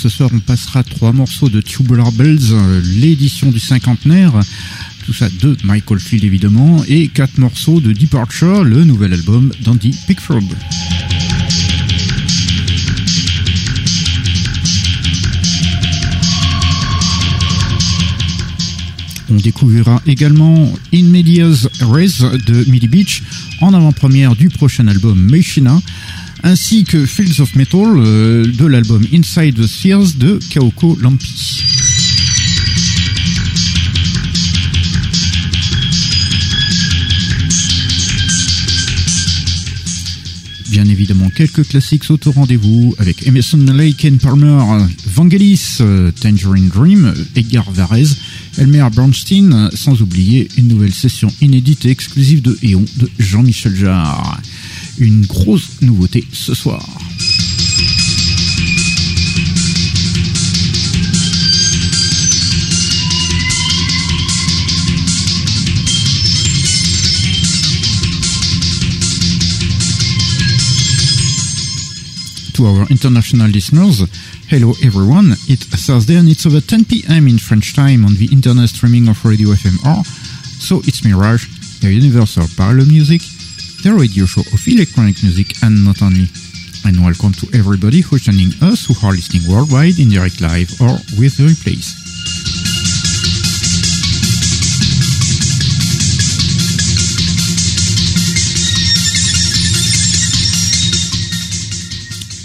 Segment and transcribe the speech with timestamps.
[0.00, 4.32] Ce soir, on passera trois morceaux de Tubular Bells, euh, l'édition du cinquantenaire,
[5.04, 9.94] tout ça de Michael Field évidemment, et quatre morceaux de Departure, le nouvel album d'Andy
[10.06, 10.40] Pickford.
[19.28, 23.22] On découvrira également In Medias Res de Millie Beach
[23.60, 25.78] en avant-première du prochain album Machina,
[26.42, 31.62] ainsi que Fields of Metal euh, de l'album Inside the Spheres de Kaoko Lampi.
[40.70, 45.78] Bien évidemment, quelques classiques sautent au rendez-vous avec Emerson, Lake and Palmer, Vangelis,
[46.20, 48.16] Tangerine Dream, Edgar Varese,
[48.56, 54.40] Elmer Bernstein, sans oublier une nouvelle session inédite et exclusive de Eon de Jean-Michel Jarre.
[55.00, 56.86] Une grosse nouveauté ce soir.
[72.52, 74.02] To our international listeners,
[74.50, 75.32] hello everyone.
[75.48, 77.26] It's Thursday and it's over 10 p.m.
[77.26, 80.04] in French time on the internet streaming of Radio FMR.
[80.60, 81.46] So it's Mirage,
[81.80, 83.22] the universal parallel music,
[83.82, 86.28] the radio show of electronic music and not only.
[86.84, 91.00] And welcome to everybody who's joining us who are listening worldwide in direct live or
[91.16, 91.96] with the replays.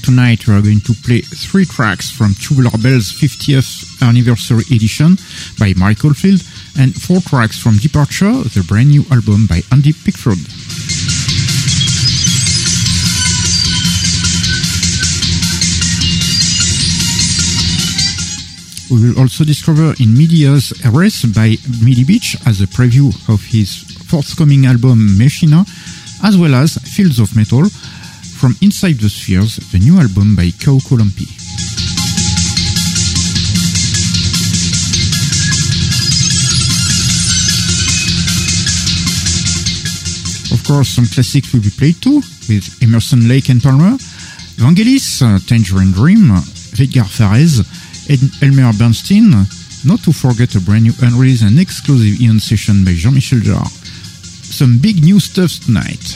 [0.04, 5.18] Tonight we are going to play three tracks from Tubular Bells 50th anniversary edition
[5.60, 6.44] by Michael Field
[6.80, 10.40] and four tracks from Departure, the brand new album by Andy Pickford.
[18.92, 23.82] We will also discover in Media's Res by Midi Beach as a preview of his
[24.06, 25.66] forthcoming album Machina,
[26.24, 27.68] as well as Fields of Metal
[28.38, 31.26] from Inside the Spheres, the new album by Kaoko Lampi.
[40.54, 43.98] Of course, some classics will be played too, with Emerson, Lake and Palmer,
[44.58, 46.32] Vangelis, uh, Tangerine Dream,
[46.80, 47.66] Edgar Ed-
[48.08, 49.32] Elmer Bernstein,
[49.84, 53.68] not to forget a brand new unreleased and exclusive Ian session by Jean-Michel Jarre.
[53.68, 56.16] Some big new stuff tonight.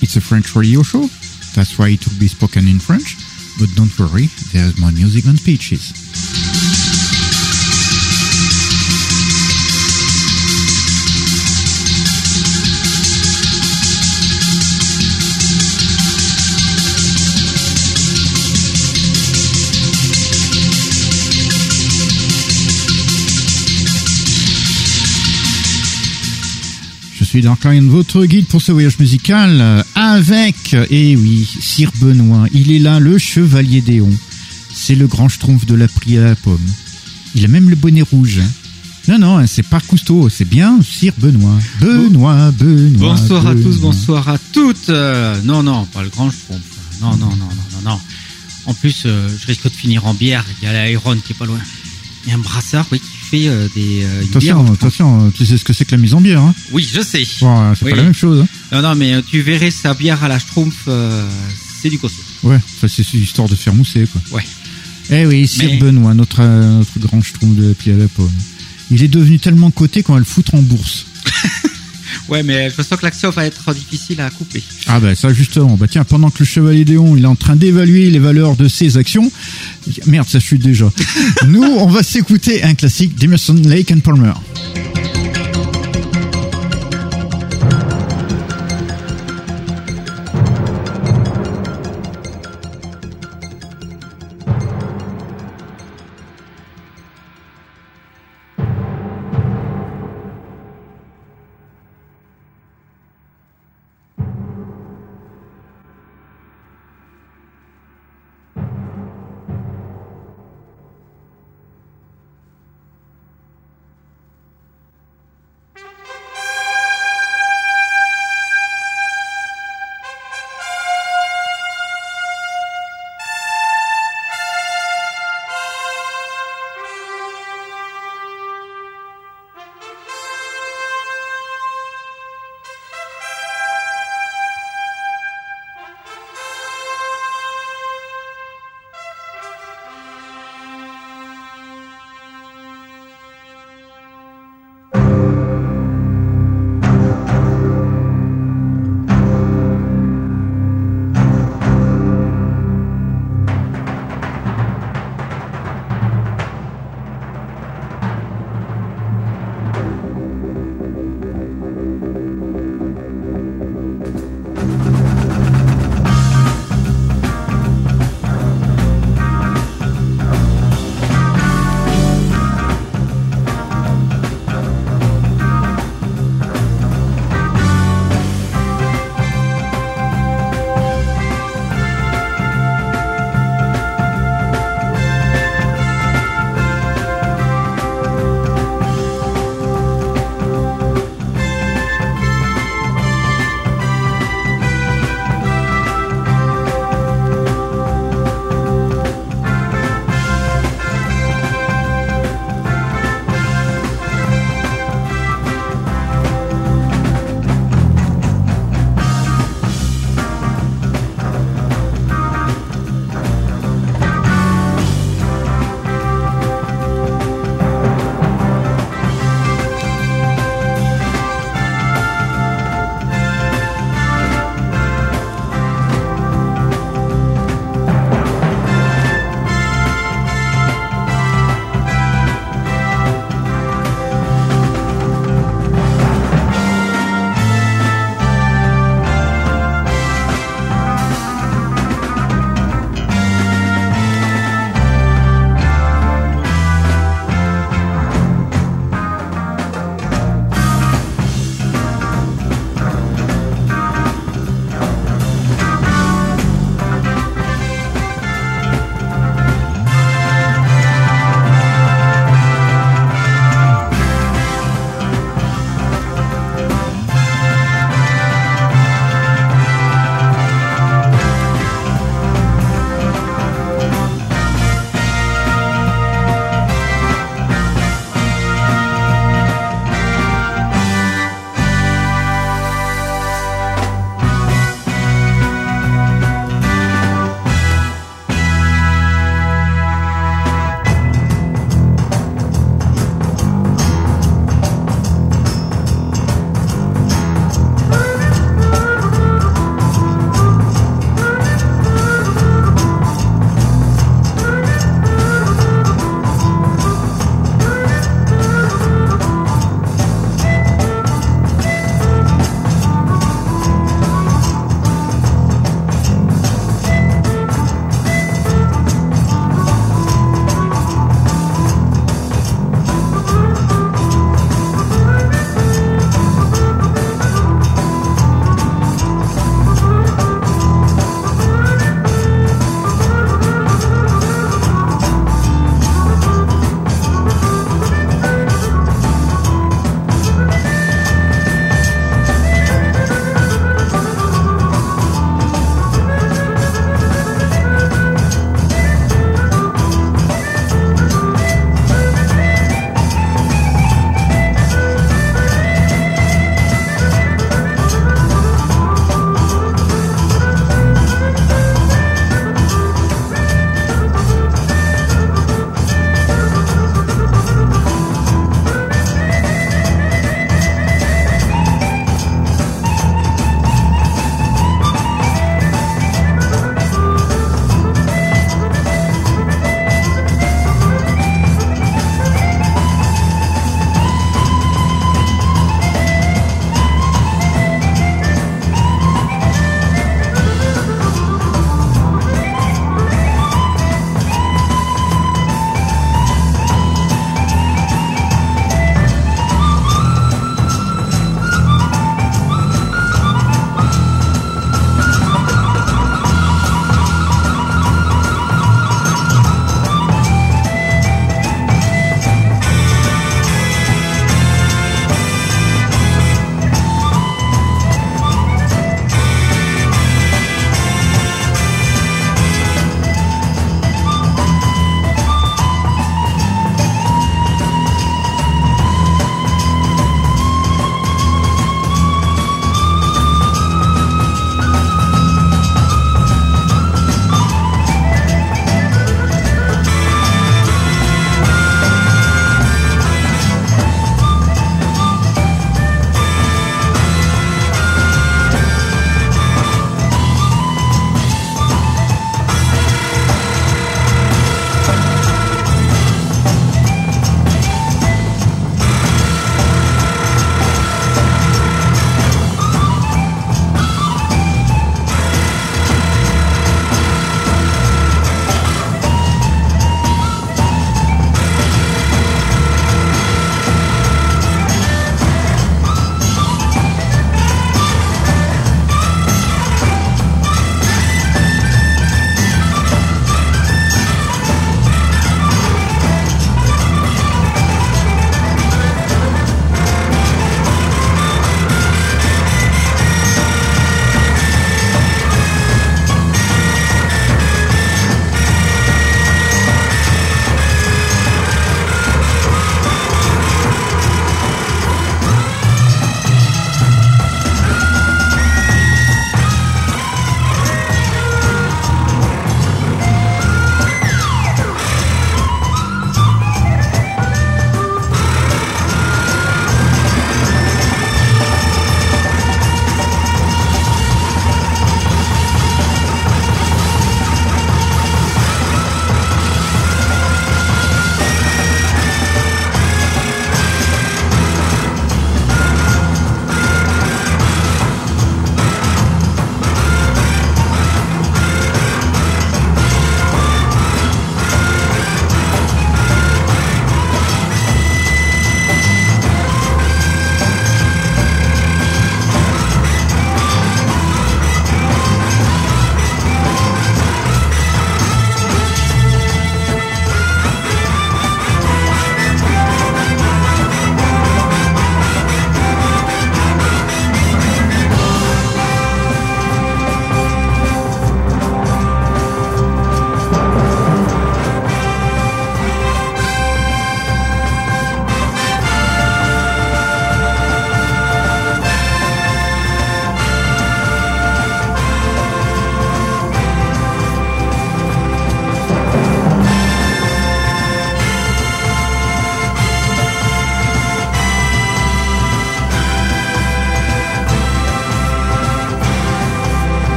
[0.00, 1.08] It's a French radio show,
[1.56, 3.16] that's why it will be spoken in French,
[3.58, 6.03] but don't worry, there's more music than speeches.
[27.34, 32.46] Suis Dark Lion, votre guide pour ce voyage musical, euh, avec, et oui, Sir Benoît,
[32.52, 34.10] il est là, le chevalier d'Éon.
[34.72, 36.64] C'est le grand schtroumpf de la prie à la pomme.
[37.34, 38.38] Il a même le bonnet rouge.
[38.38, 38.48] hein.
[39.08, 41.58] Non, non, hein, c'est pas Cousteau, c'est bien Sir Benoît.
[41.80, 43.16] Benoît, Benoît.
[43.16, 44.88] Bonsoir à tous, bonsoir à toutes.
[44.90, 46.62] Euh, non, non, pas le grand schtroumpf.
[47.00, 47.46] Non, non, non, non,
[47.82, 48.00] non, non.
[48.66, 50.44] En plus, euh, je risque de finir en bière.
[50.62, 51.58] Il y a l'Iron qui est pas loin.
[52.26, 54.56] Il y a un brassard, oui, qui fait euh, des euh, une bière.
[54.58, 56.40] Attention, attention, tu sais ce que c'est que la mise en bière.
[56.40, 57.22] Hein Oui, je sais.
[57.40, 57.90] Bon, c'est Oui.
[57.90, 58.40] pas la même chose.
[58.42, 61.28] Hein Non, non, mais euh, tu verrais sa bière à la schtroumpf, euh,
[61.82, 62.22] c'est du costaud.
[62.44, 64.38] ouais, enfin, c'est histoire de faire mousser, quoi.
[64.38, 64.44] Ouais.
[65.10, 68.08] Eh oui, Sir Mais- Benoît, notre, euh, notre grand schtroumpf de la prie à la
[68.08, 68.32] pomme.
[68.90, 71.04] Il est devenu tellement coté qu'on va le foutre en bourse.
[72.28, 74.62] Ouais, mais je sens que l'action va être difficile à couper.
[74.86, 77.56] Ah bah ça justement, bah tiens, pendant que le chevalier Déon il est en train
[77.56, 79.30] d'évaluer les valeurs de ses actions,
[80.06, 80.90] merde ça chute déjà.
[81.46, 84.32] Nous on va s'écouter un classique d'Emerson, Lake and Palmer.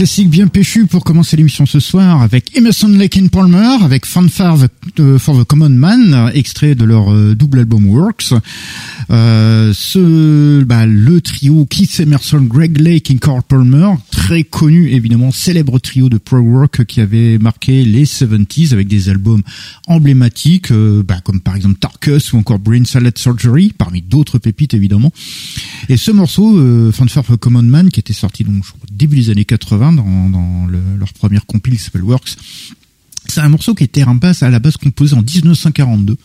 [0.00, 4.56] Classique bien péchu pour commencer l'émission ce soir avec Emerson Lake and Palmer avec Fanfare
[5.18, 8.32] for the Common Man, extrait de leur euh, double album Works.
[9.10, 15.32] Euh, ce, bah, le trio Keith Emerson, Greg Lake et Carl Palmer, très connu évidemment,
[15.32, 19.42] célèbre trio de prog rock qui avait marqué les 70s avec des albums
[19.86, 24.74] emblématiques, euh, bah, comme par exemple Tarkus ou encore Brain Salad Surgery, parmi d'autres pépites
[24.74, 25.12] évidemment.
[25.88, 29.44] Et ce morceau, euh, Fanfare for Common Man, qui était sorti donc début des années
[29.44, 30.66] 80 dans,
[30.98, 32.36] leur première compil qui Works.
[33.26, 36.16] C'est un morceau qui était à la base composé en 1942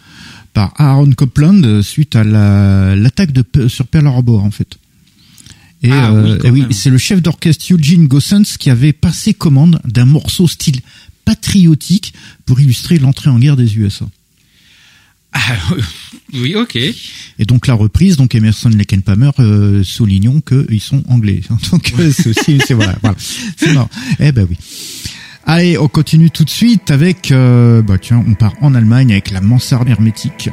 [0.56, 3.32] par Aaron Copland suite à l'attaque
[3.68, 4.78] sur Pearl Harbor en fait.
[5.84, 10.06] Et, ah euh, oui, c'est le chef d'orchestre Eugene Gossens qui avait passé commande d'un
[10.06, 10.80] morceau style
[11.26, 12.14] patriotique
[12.46, 14.08] pour illustrer l'entrée en guerre des USA.
[15.34, 15.58] Ah,
[16.34, 16.78] oui, ok.
[16.78, 21.42] Et donc la reprise, donc Emerson, Lake Palmer, euh, soulignons qu'ils sont anglais.
[21.72, 23.18] Donc euh, c'est voilà, voilà.
[23.58, 23.90] c'est marrant.
[24.22, 24.56] Eh ben oui.
[25.48, 29.30] Allez, on continue tout de suite avec, euh, bah tiens, on part en Allemagne avec
[29.30, 30.50] la mansarde hermétique.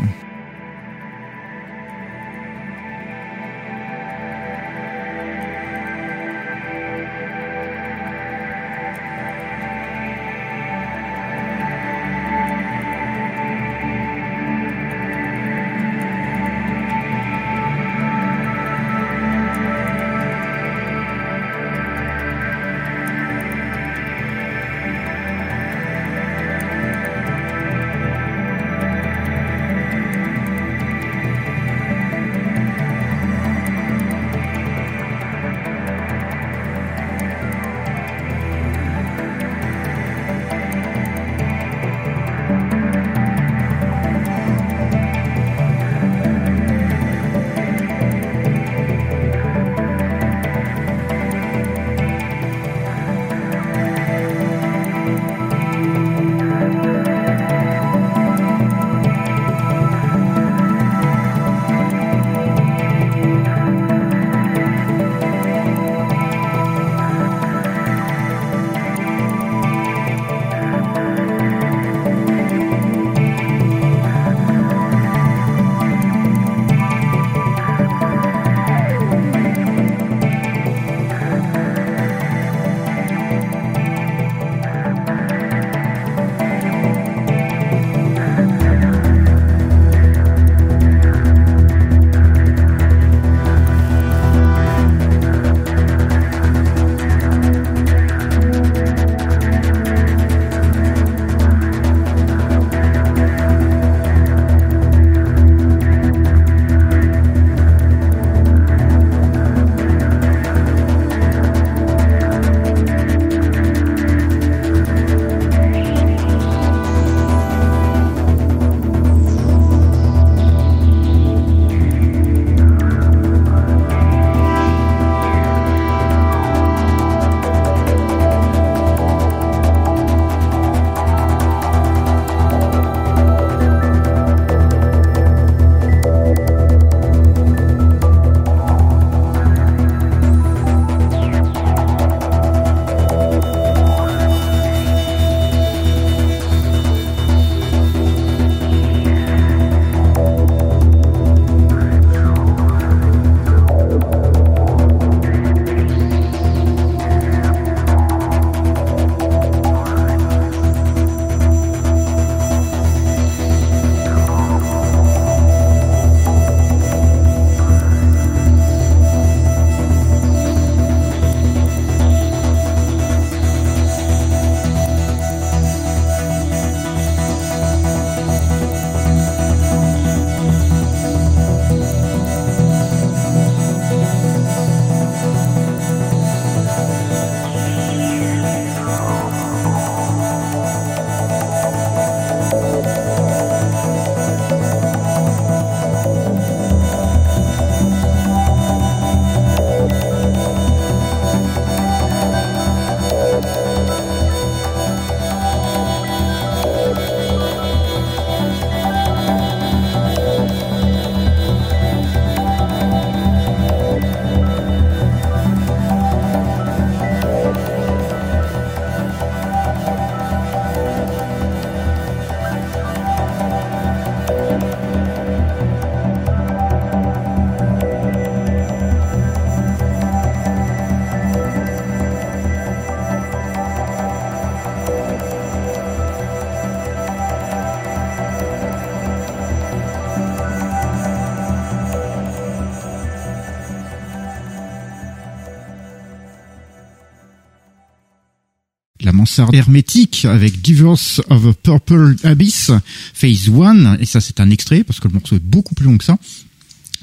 [249.33, 252.71] Mansarde hermétique avec Divorce of a Purple Abyss,
[253.15, 255.97] Phase 1, et ça c'est un extrait parce que le morceau est beaucoup plus long
[255.97, 256.19] que ça.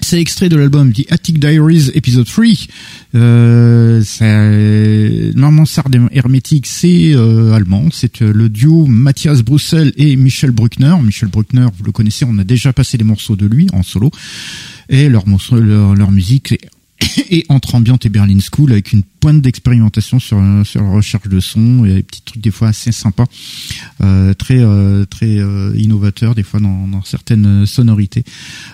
[0.02, 2.46] C'est extrait de l'album The Attic Diaries Episode 3.
[3.16, 4.04] Euh,
[5.36, 7.90] Mansarde Hermétique, c'est euh, allemand.
[7.92, 10.96] C'est euh, le duo Mathias Brussel et Michel Bruckner.
[11.04, 14.12] Michel Bruckner, vous le connaissez, on a déjà passé des morceaux de lui en solo.
[14.88, 16.70] Et leur, leur, leur musique est
[17.30, 21.40] et entre ambiante et Berlin School avec une pointe d'expérimentation sur sur la recherche de
[21.40, 23.26] son et des petits trucs des fois assez sympas,
[24.02, 28.24] euh, très euh, très euh, innovateurs des fois dans, dans certaines sonorités.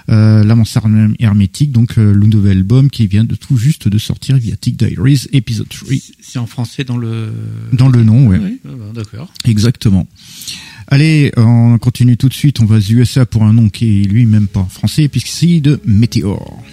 [0.10, 3.98] Euh, la mansarde hermétique donc euh, le nouvel album qui vient de tout juste de
[3.98, 5.90] sortir Viatic Diaries épisode 3.
[6.22, 7.32] C'est en français dans le
[7.74, 8.40] Dans le nom, ouais.
[8.42, 9.32] Oui, ah bah, d'accord.
[9.46, 10.08] Exactement.
[10.88, 12.60] Allez, on continue tout de suite.
[12.60, 15.80] On va aux USA pour un nom qui est lui-même pas français, puisque c'est de
[15.86, 16.64] Meteor.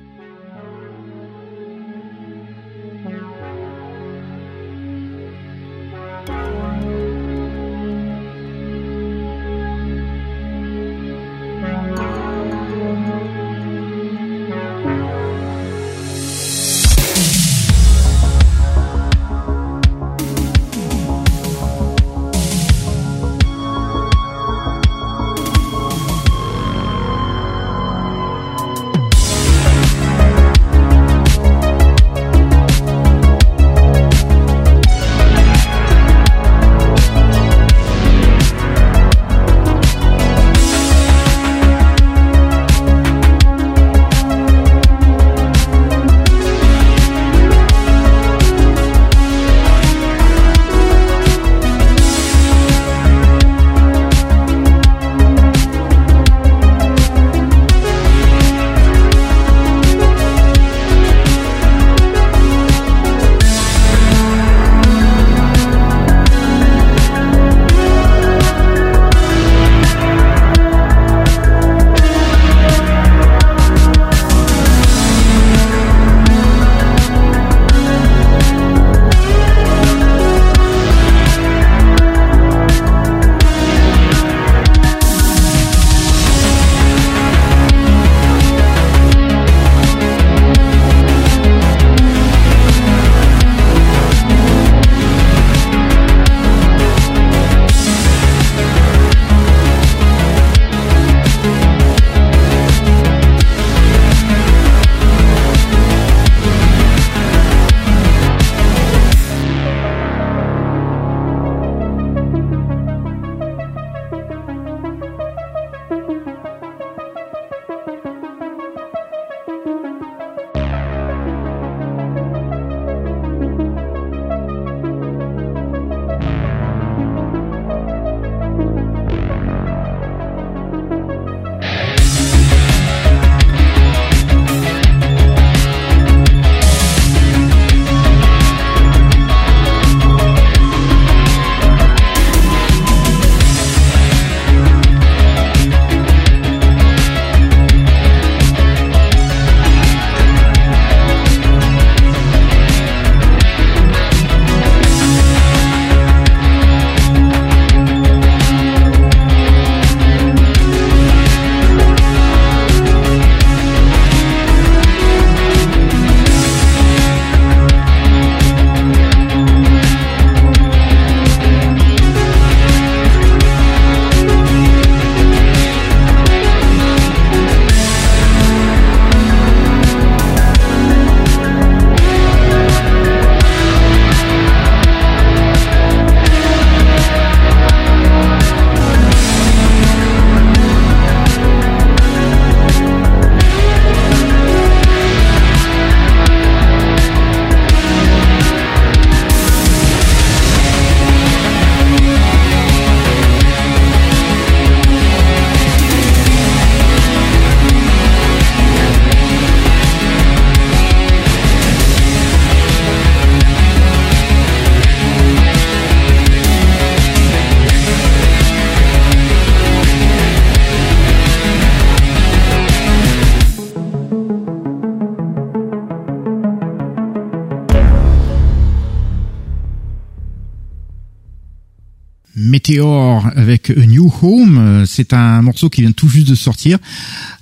[232.73, 234.85] Meteor avec A New Home.
[234.87, 236.79] C'est un morceau qui vient tout juste de sortir.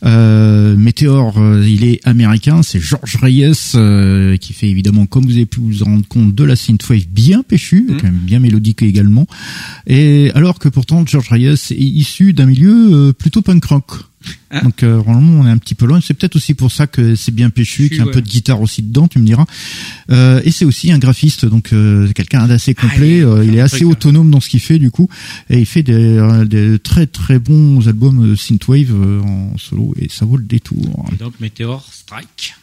[0.05, 5.33] Euh, Meteor, euh, il est américain, c'est George Reyes euh, qui fait évidemment, comme vous
[5.33, 7.97] avez pu vous en rendre compte, de la synthwave bien péchue, Mhm.
[7.99, 9.27] quand même bien mélodique également.
[9.87, 13.91] Et alors que pourtant George Reyes est issu d'un milieu euh, plutôt punk rock.
[14.51, 14.61] Ah.
[14.61, 16.01] Donc euh, vraiment on est un petit peu loin.
[16.03, 18.13] C'est peut-être aussi pour ça que c'est bien péchu, qu'il y a un ouais.
[18.13, 19.47] peu de guitare aussi dedans, tu me diras.
[20.11, 23.19] Euh, et c'est aussi un graphiste, donc euh, quelqu'un d'assez complet.
[23.19, 23.93] il est- Euh, il est assez truc, hein.
[23.93, 25.09] autonome dans ce qu'il fait du coup,
[25.49, 30.25] et il fait des, des très très bons albums synthwave euh, en solo, et ça
[30.27, 31.07] vaut le détour.
[31.13, 32.55] Et donc Meteor Strike.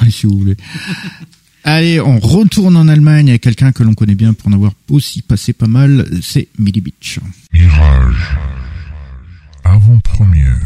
[0.00, 0.56] Ouais, si vous voulez.
[1.64, 5.20] Allez, on retourne en Allemagne avec quelqu'un que l'on connaît bien pour en avoir aussi
[5.22, 7.18] passé pas mal, c'est Millie Beach.
[7.52, 8.14] Mirage.
[9.64, 10.58] Avant-première.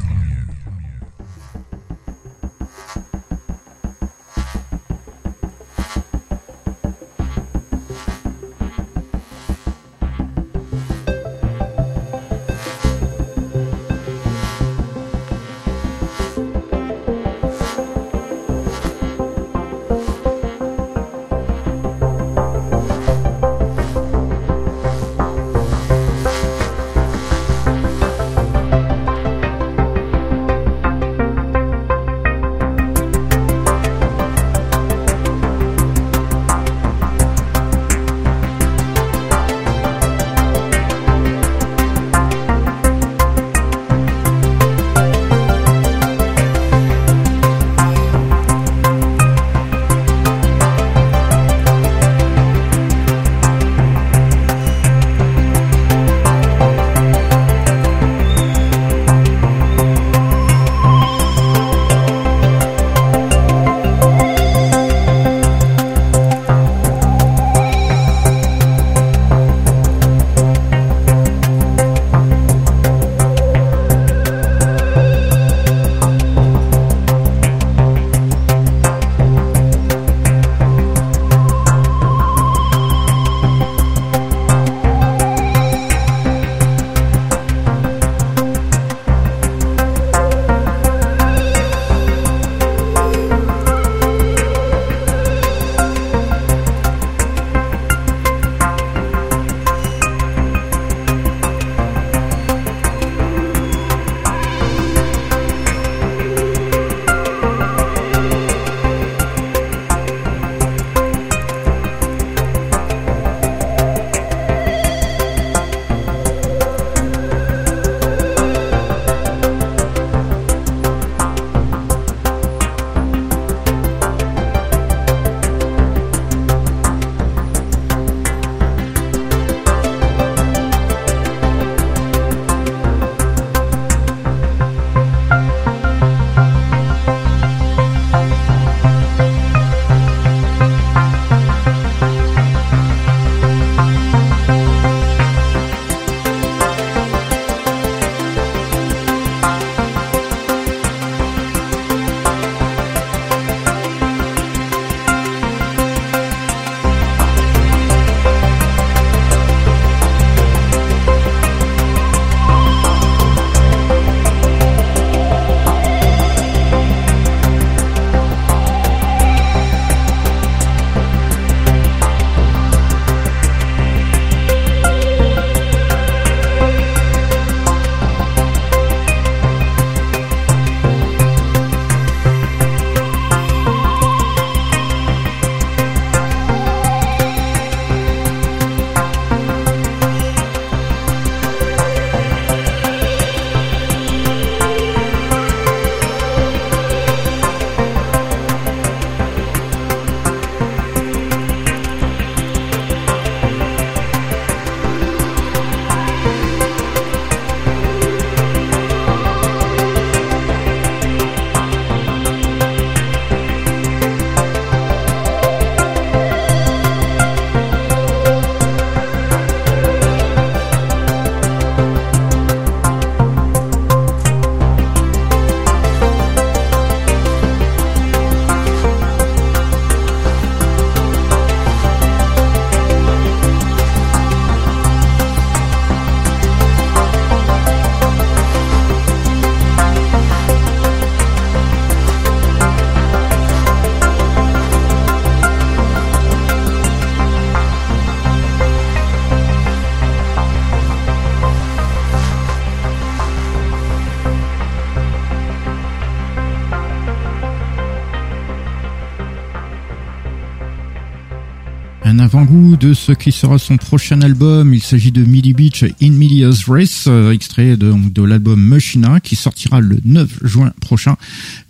[262.77, 264.75] De ce qui sera son prochain album.
[264.75, 269.37] Il s'agit de Millie Beach in Millie's Race, euh, extrait de, de l'album Machina qui
[269.37, 271.17] sortira le 9 juin prochain.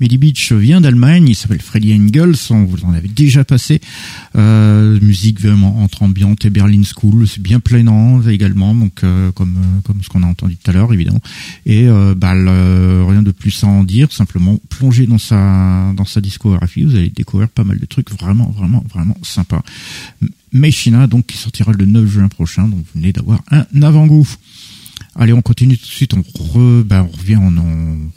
[0.00, 3.80] Millie Beach vient d'Allemagne, il s'appelle Freddy Engels, on vous en avait déjà passé.
[4.36, 9.56] Euh, musique vraiment entre ambiante et Berlin School, c'est bien planant également, donc euh, comme
[9.56, 11.20] euh, comme ce qu'on a entendu tout à l'heure évidemment.
[11.66, 16.84] Et bah, rien de plus à en dire, simplement plonger dans sa dans sa discographie,
[16.84, 19.62] vous allez découvrir pas mal de trucs vraiment vraiment vraiment sympas.
[20.54, 22.68] Machina, donc, qui sortira le 9 juin prochain.
[22.68, 24.28] Donc, vous venez d'avoir un avant-goût.
[25.16, 26.14] Allez, on continue tout de suite.
[26.14, 27.36] On, re, ben, on revient.
[27.36, 27.52] On,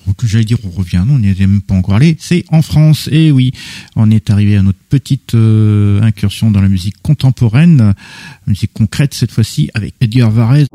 [0.07, 1.03] on j'allais dire, on revient.
[1.05, 2.17] Non, on n'y est même pas encore allé.
[2.19, 3.07] C'est en France.
[3.11, 3.53] Et oui,
[3.95, 7.93] on est arrivé à notre petite euh, incursion dans la musique contemporaine,
[8.47, 10.67] musique concrète cette fois-ci avec Edgar Varese.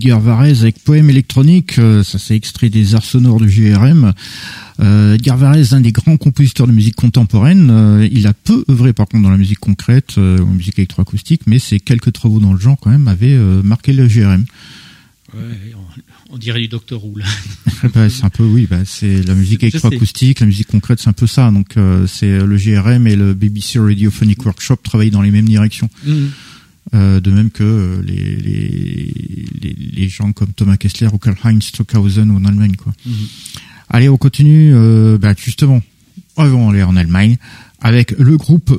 [0.00, 4.14] Edgar Varese avec Poème électronique, euh, ça s'est extrait des arts sonores du GRM.
[4.80, 8.94] Euh, Edgar Varese, un des grands compositeurs de musique contemporaine, euh, il a peu œuvré
[8.94, 12.54] par contre dans la musique concrète, euh, en musique électroacoustique, mais ses quelques travaux dans
[12.54, 14.46] le genre quand même avaient marqué le GRM.
[15.34, 15.74] Ouais,
[16.30, 17.18] on, dirait du Docteur Who
[17.94, 21.12] bah, c'est un peu oui, bah, c'est la musique électroacoustique, la musique concrète, c'est un
[21.12, 21.50] peu ça.
[21.50, 21.74] Donc
[22.06, 25.90] c'est le GRM et le BBC Radiophonic Workshop travaillent dans les mêmes directions.
[26.06, 26.28] Mmh.
[26.92, 32.28] Euh, de même que euh, les, les, les, gens comme Thomas Kessler ou Karl-Heinz Stockhausen
[32.32, 32.74] en Allemagne.
[32.74, 32.92] Quoi.
[33.06, 33.14] Mhm.
[33.88, 35.82] Allez, on continue euh, bah, justement,
[36.36, 37.36] on va aller en Allemagne
[37.80, 38.70] avec le groupe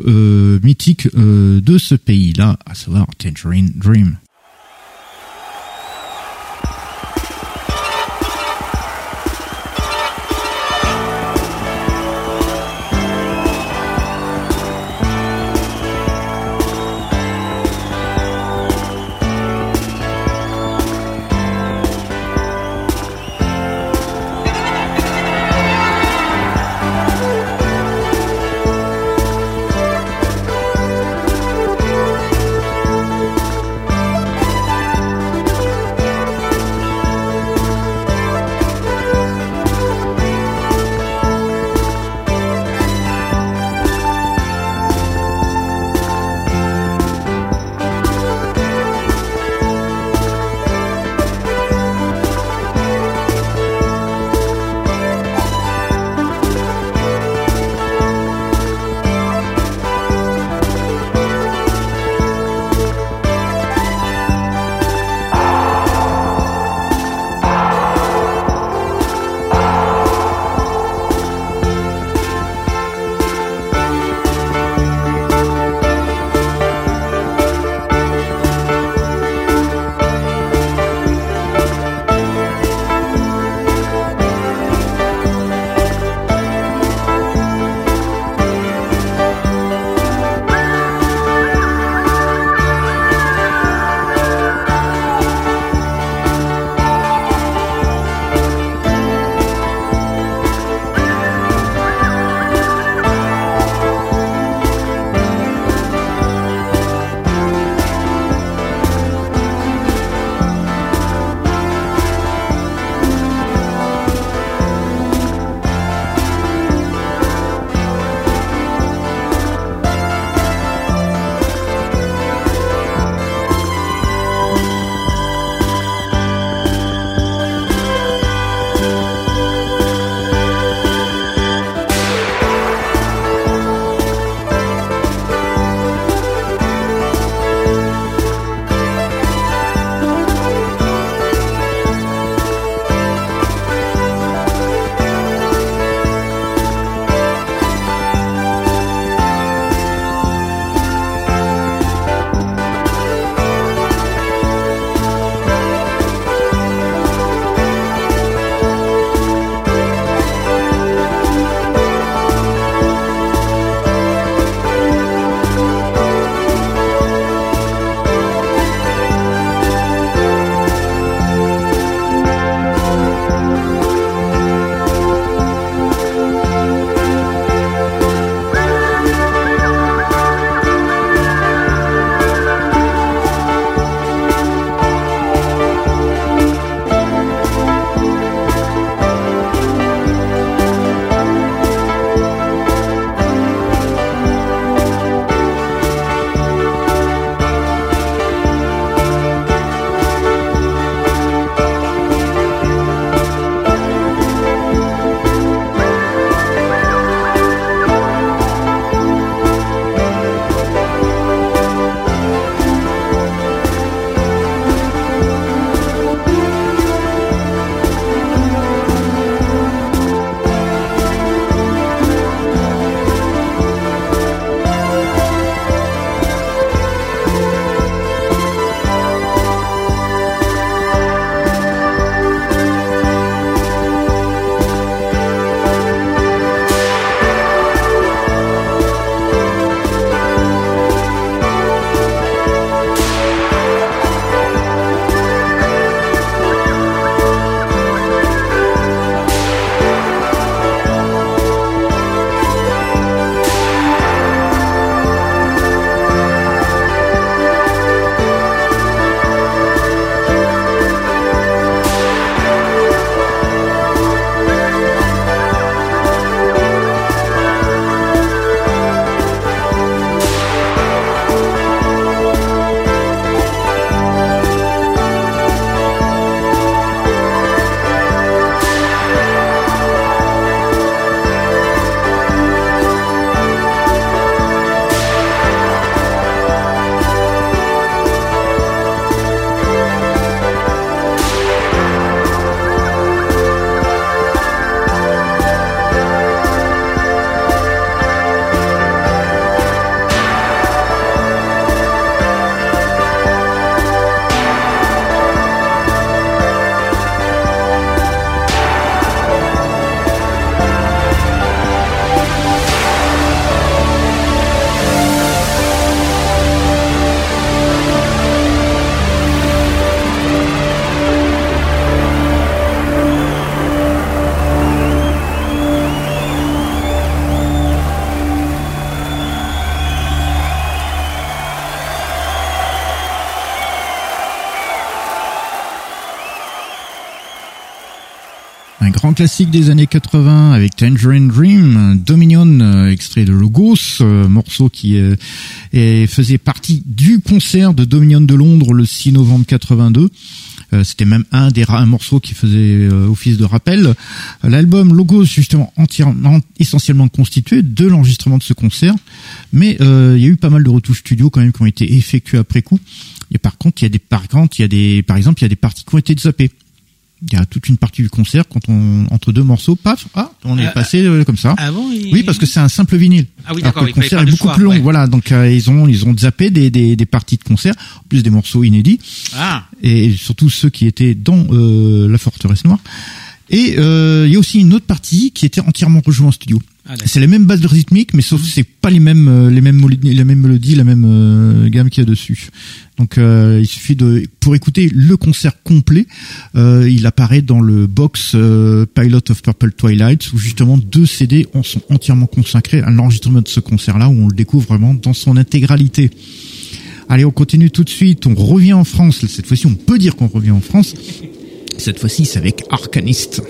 [0.62, 4.18] mythique de ce pays-là, à savoir Tangerine Dream.
[339.14, 344.98] Classique des années 80 avec Tangerine Dream, Dominion, euh, extrait de Logos, euh, morceau qui
[344.98, 345.16] euh,
[346.08, 350.10] faisait partie du concert de Dominion de Londres le 6 novembre 82.
[350.86, 353.94] C'était même un des un morceau qui faisait office de rappel.
[354.42, 358.96] L'album Logos justement entièrement, essentiellement constitué de l'enregistrement de ce concert,
[359.52, 361.94] mais il y a eu pas mal de retouches studio quand même qui ont été
[361.94, 362.80] effectuées après coup.
[363.34, 366.16] Et par contre, il y a des il y a des parties qui ont été
[366.18, 366.52] zappées
[367.24, 370.32] il y a toute une partie du concert quand on entre deux morceaux, paf, ah,
[370.44, 371.54] on est euh, passé euh, comme ça.
[371.58, 373.28] Ah bon, Oui, parce que c'est un simple vinyle.
[373.46, 373.84] Ah oui, d'accord.
[373.84, 375.08] Le concert est beaucoup plus long, voilà.
[375.08, 378.24] Donc euh, ils ont ils ont zappé des, des, des parties de concert, en plus
[378.24, 379.00] des morceaux inédits.
[379.36, 379.66] Ah.
[379.84, 382.80] Et surtout ceux qui étaient dans la forteresse noire.
[383.50, 386.62] Et il y a aussi une autre partie qui était entièrement rejouée en studio.
[386.90, 389.88] Ah, c'est les mêmes bases rythmiques, mais sauf que c'est pas les mêmes les mêmes
[390.02, 392.50] les mêmes mélodies, la même gamme qu'il y a dessus.
[393.02, 396.06] Donc euh, il suffit de pour écouter le concert complet,
[396.56, 401.48] euh, il apparaît dans le box euh, Pilot of Purple Twilight où justement deux CD
[401.64, 405.36] sont entièrement consacrés à l'enregistrement de ce concert-là où on le découvre vraiment dans son
[405.36, 406.12] intégralité.
[407.10, 408.28] Allez, on continue tout de suite.
[408.28, 409.26] On revient en France.
[409.26, 410.94] Cette fois-ci, on peut dire qu'on revient en France.
[411.80, 413.42] Cette fois-ci, c'est avec Arcanist.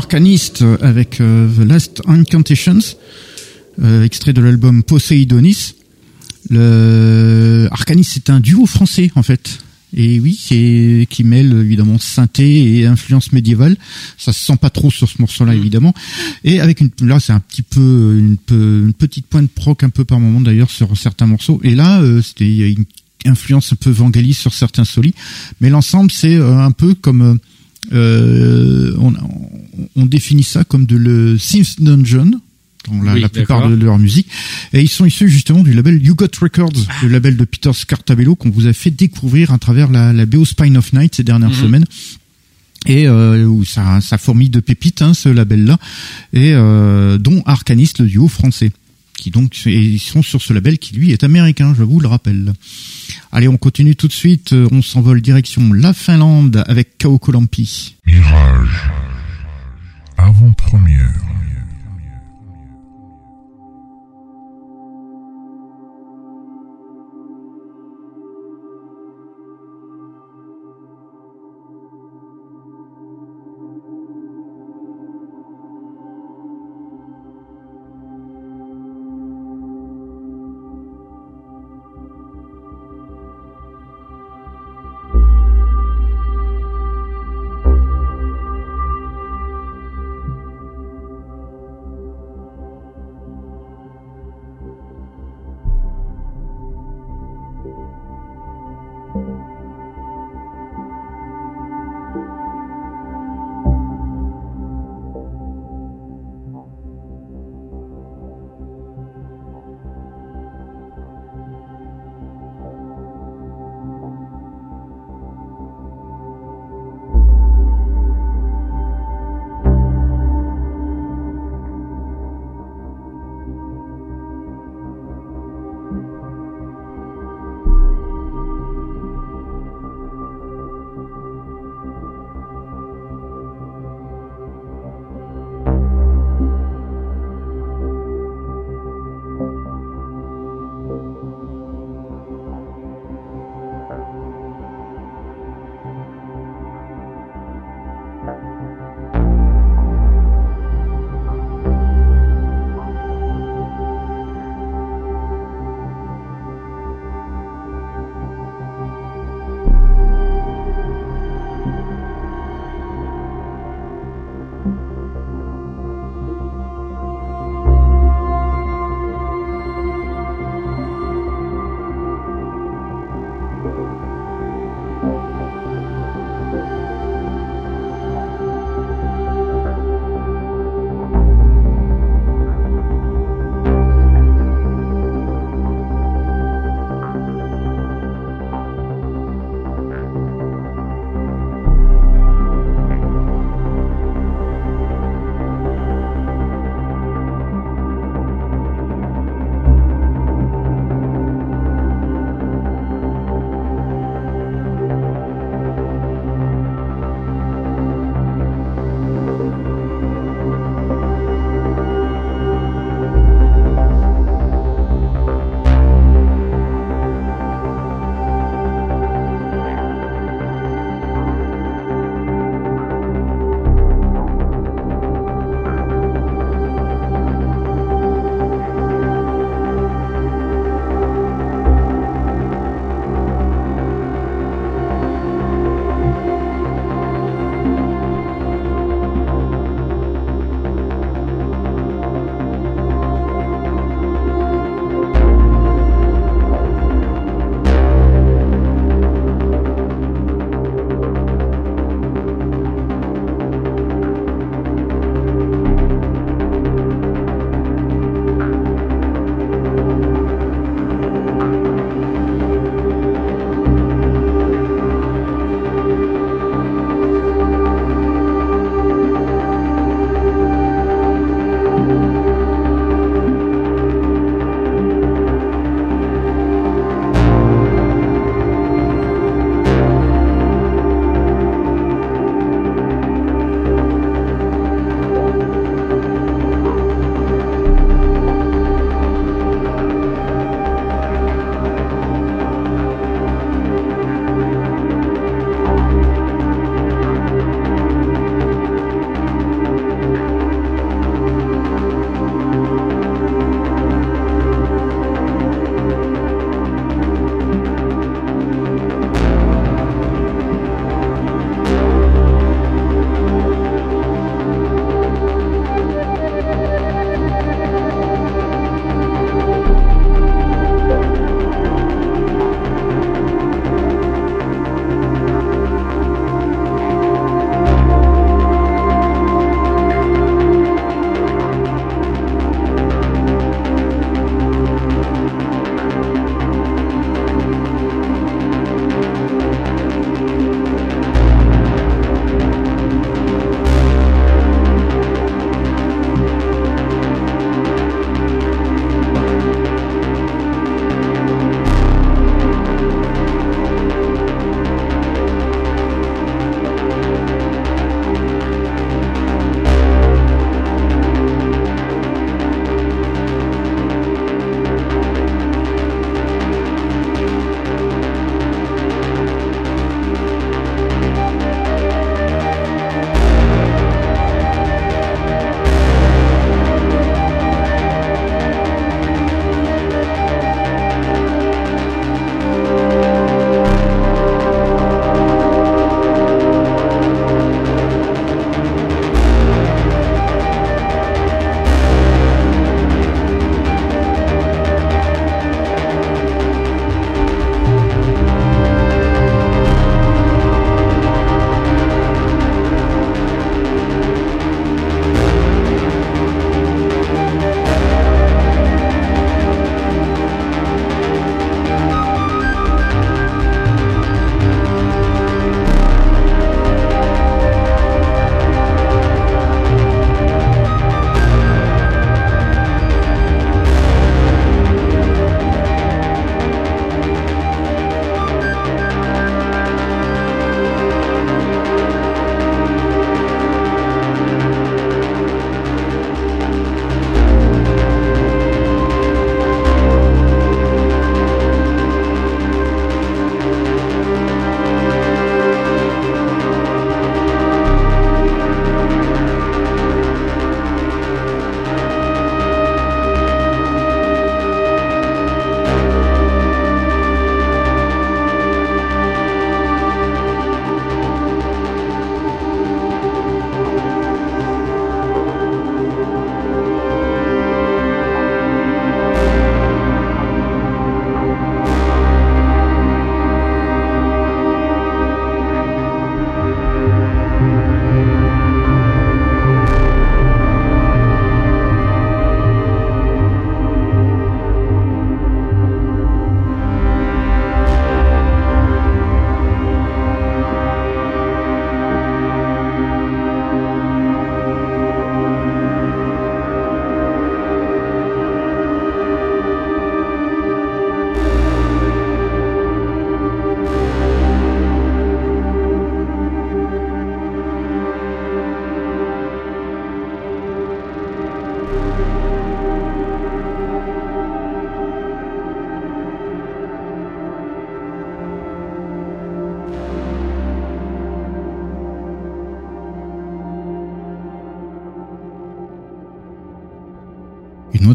[0.00, 2.96] Arcanist avec The Last Incantations,
[4.02, 5.74] extrait de l'album Poseidonis.
[6.48, 9.58] Le Arcanist, c'est un duo français en fait.
[9.94, 13.76] Et oui, qui, qui mêle évidemment synthé et influence médiévale.
[14.16, 15.58] Ça se sent pas trop sur ce morceau-là, mm.
[15.58, 15.94] évidemment.
[16.44, 20.06] Et avec une, là, c'est un petit peu une, une, petite pointe proc un peu
[20.06, 21.60] par moment d'ailleurs sur certains morceaux.
[21.62, 22.86] Et là, euh, c'était il y a une
[23.26, 25.14] influence un peu vangaliste sur certains solis.
[25.60, 27.38] Mais l'ensemble, c'est euh, un peu comme
[27.92, 29.12] euh, on,
[29.96, 32.32] on, définit ça comme de le Sims Dungeon
[32.88, 34.28] dans la, plupart de, leur musique.
[34.72, 36.72] Et ils sont issus justement du label You Got Records,
[37.02, 40.44] le label de Peter Scartabello qu'on vous a fait découvrir à travers la, la BO
[40.44, 41.62] Spine of Night ces dernières mhm.
[41.62, 41.84] semaines
[42.86, 45.78] et euh, où ça, ça fourmille de pépites hein, ce label-là,
[46.32, 48.72] et euh, dont Arcanist, le duo français,
[49.16, 52.52] qui donc ils sont sur ce label qui lui est américain, je vous le rappelle.
[53.32, 57.96] Allez, on continue tout de suite, on s'envole direction la Finlande avec Kaukolampi.
[58.06, 58.90] Mirage,
[60.22, 61.29] avant-première.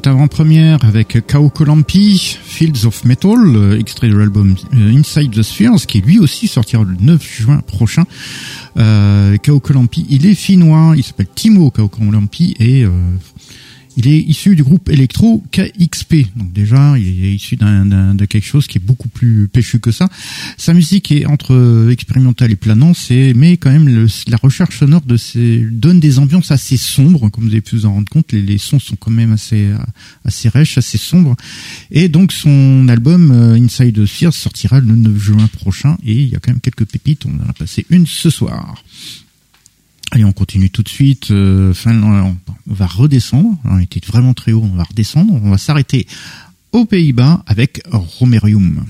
[0.08, 5.86] Avant-première avec Kao Kolampi, Fields of Metal, euh, extrait de l'album euh, Inside the Spheres,
[5.88, 8.03] qui lui aussi sortira le 9 juin prochain.
[8.78, 12.91] Euh, Kao Kolampi, il est finnois, il s'appelle Timo Kao Kolampi et euh,
[13.98, 16.16] il est issu du groupe électro KXP.
[16.36, 19.91] Donc déjà, il est issu d'un, de quelque chose qui est beaucoup plus péchu que
[19.91, 20.10] ça.
[20.58, 25.02] Sa musique est entre expérimentale et planant, c'est mais quand même le, la recherche sonore
[25.02, 28.32] de ces donne des ambiances assez sombres, comme vous avez pu vous en rendre compte.
[28.32, 29.70] Les, les sons sont quand même assez
[30.24, 31.36] assez rêches, assez sombres.
[31.91, 35.98] Et donc son album euh, Inside Sphere sortira le 9 juin prochain.
[36.06, 37.26] Et il y a quand même quelques pépites.
[37.26, 38.84] On en a passé une ce soir.
[40.16, 41.32] Allez, on continue tout de suite.
[41.32, 42.38] Euh, fin, on
[42.68, 43.49] va redescendre.
[43.66, 45.34] On était vraiment très haut, on va redescendre.
[45.34, 46.07] On va s'arrêter
[46.72, 48.86] aux Pays-Bas avec Romerium.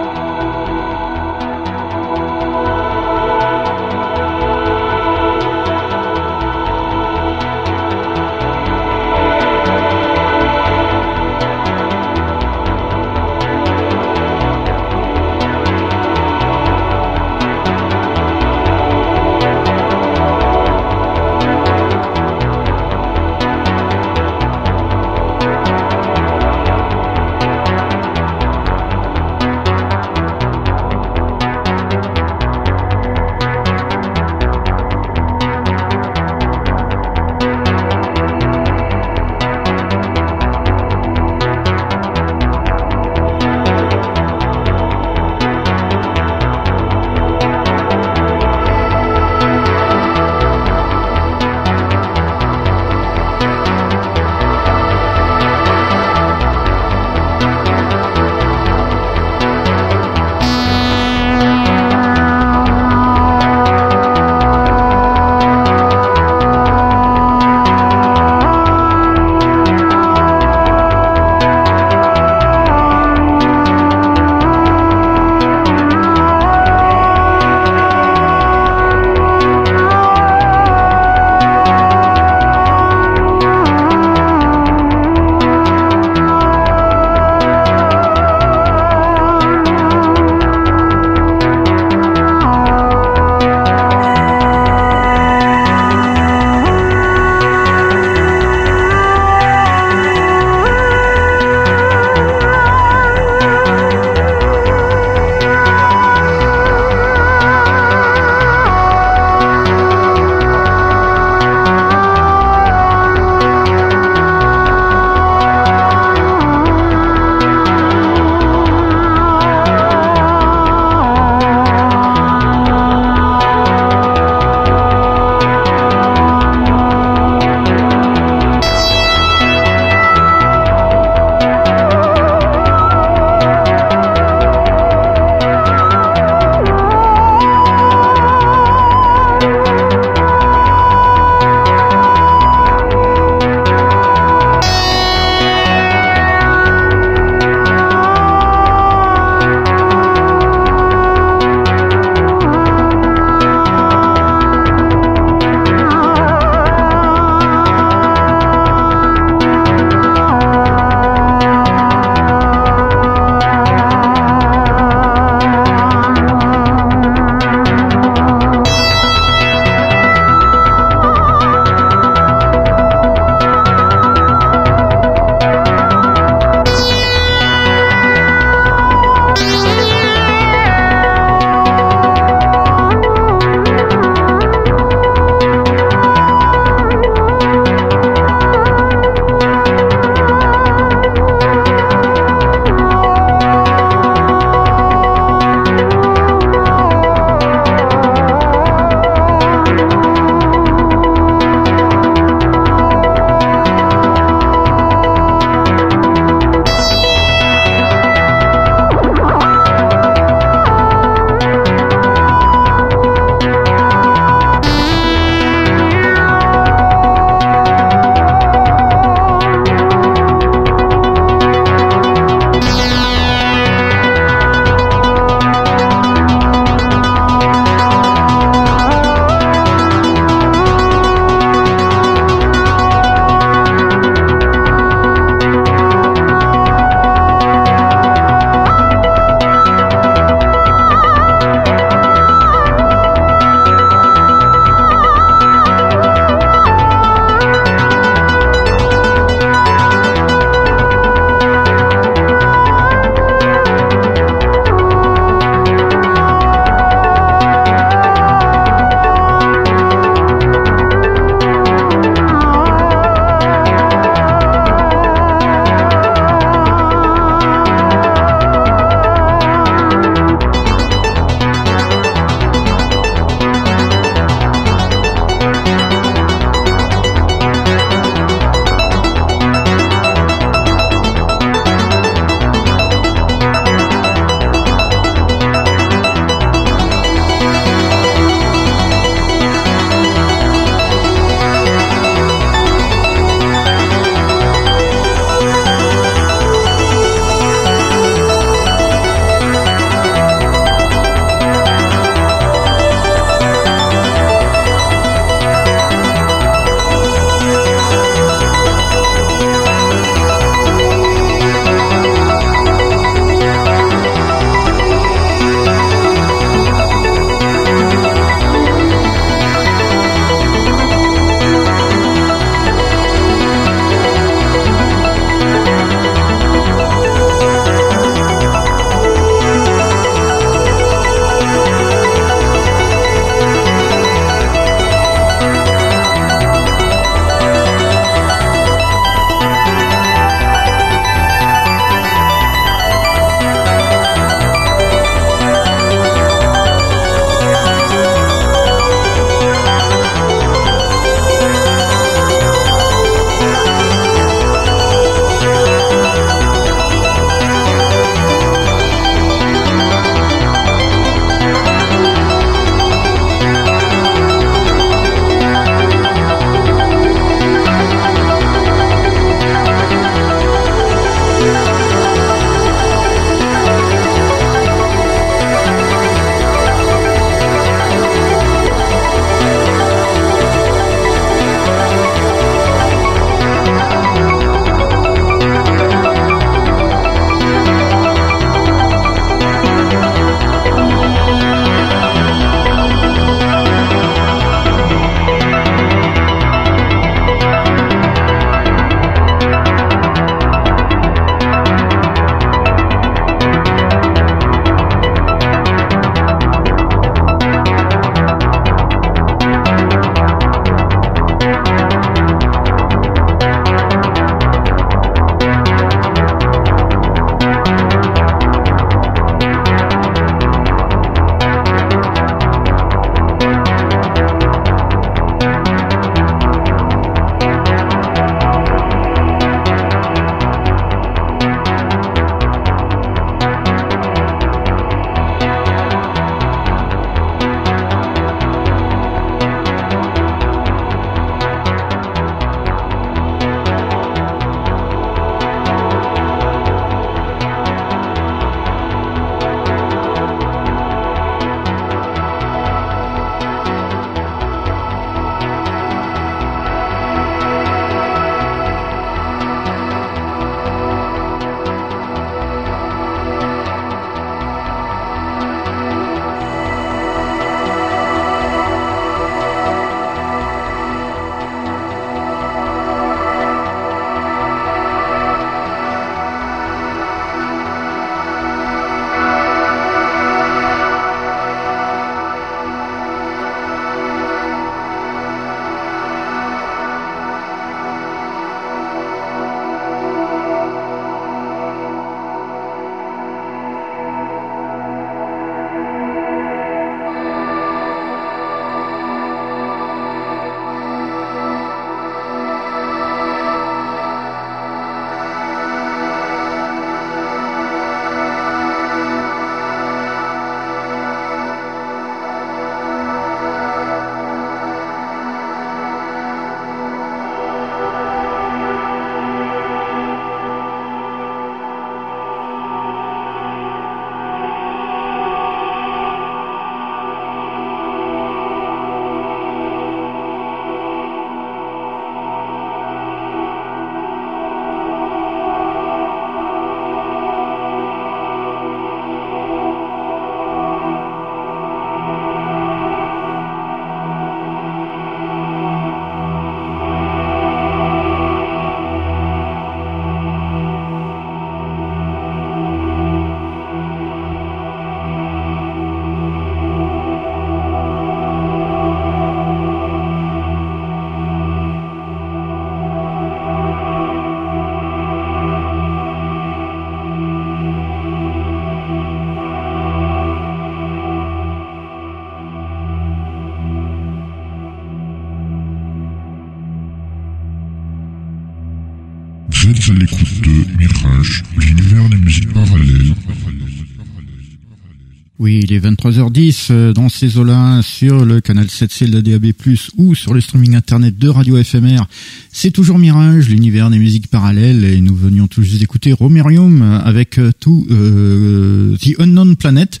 [585.76, 589.52] Est 23h10 euh, dans ces eaux-là sur le canal 7C de la DAB+,
[589.96, 592.02] ou sur le streaming internet de Radio FMR.
[592.50, 597.38] C'est toujours Mirage, l'univers des musiques parallèles, et nous venions tout juste d'écouter Romerium avec
[597.38, 600.00] euh, tout euh, The Unknown Planet.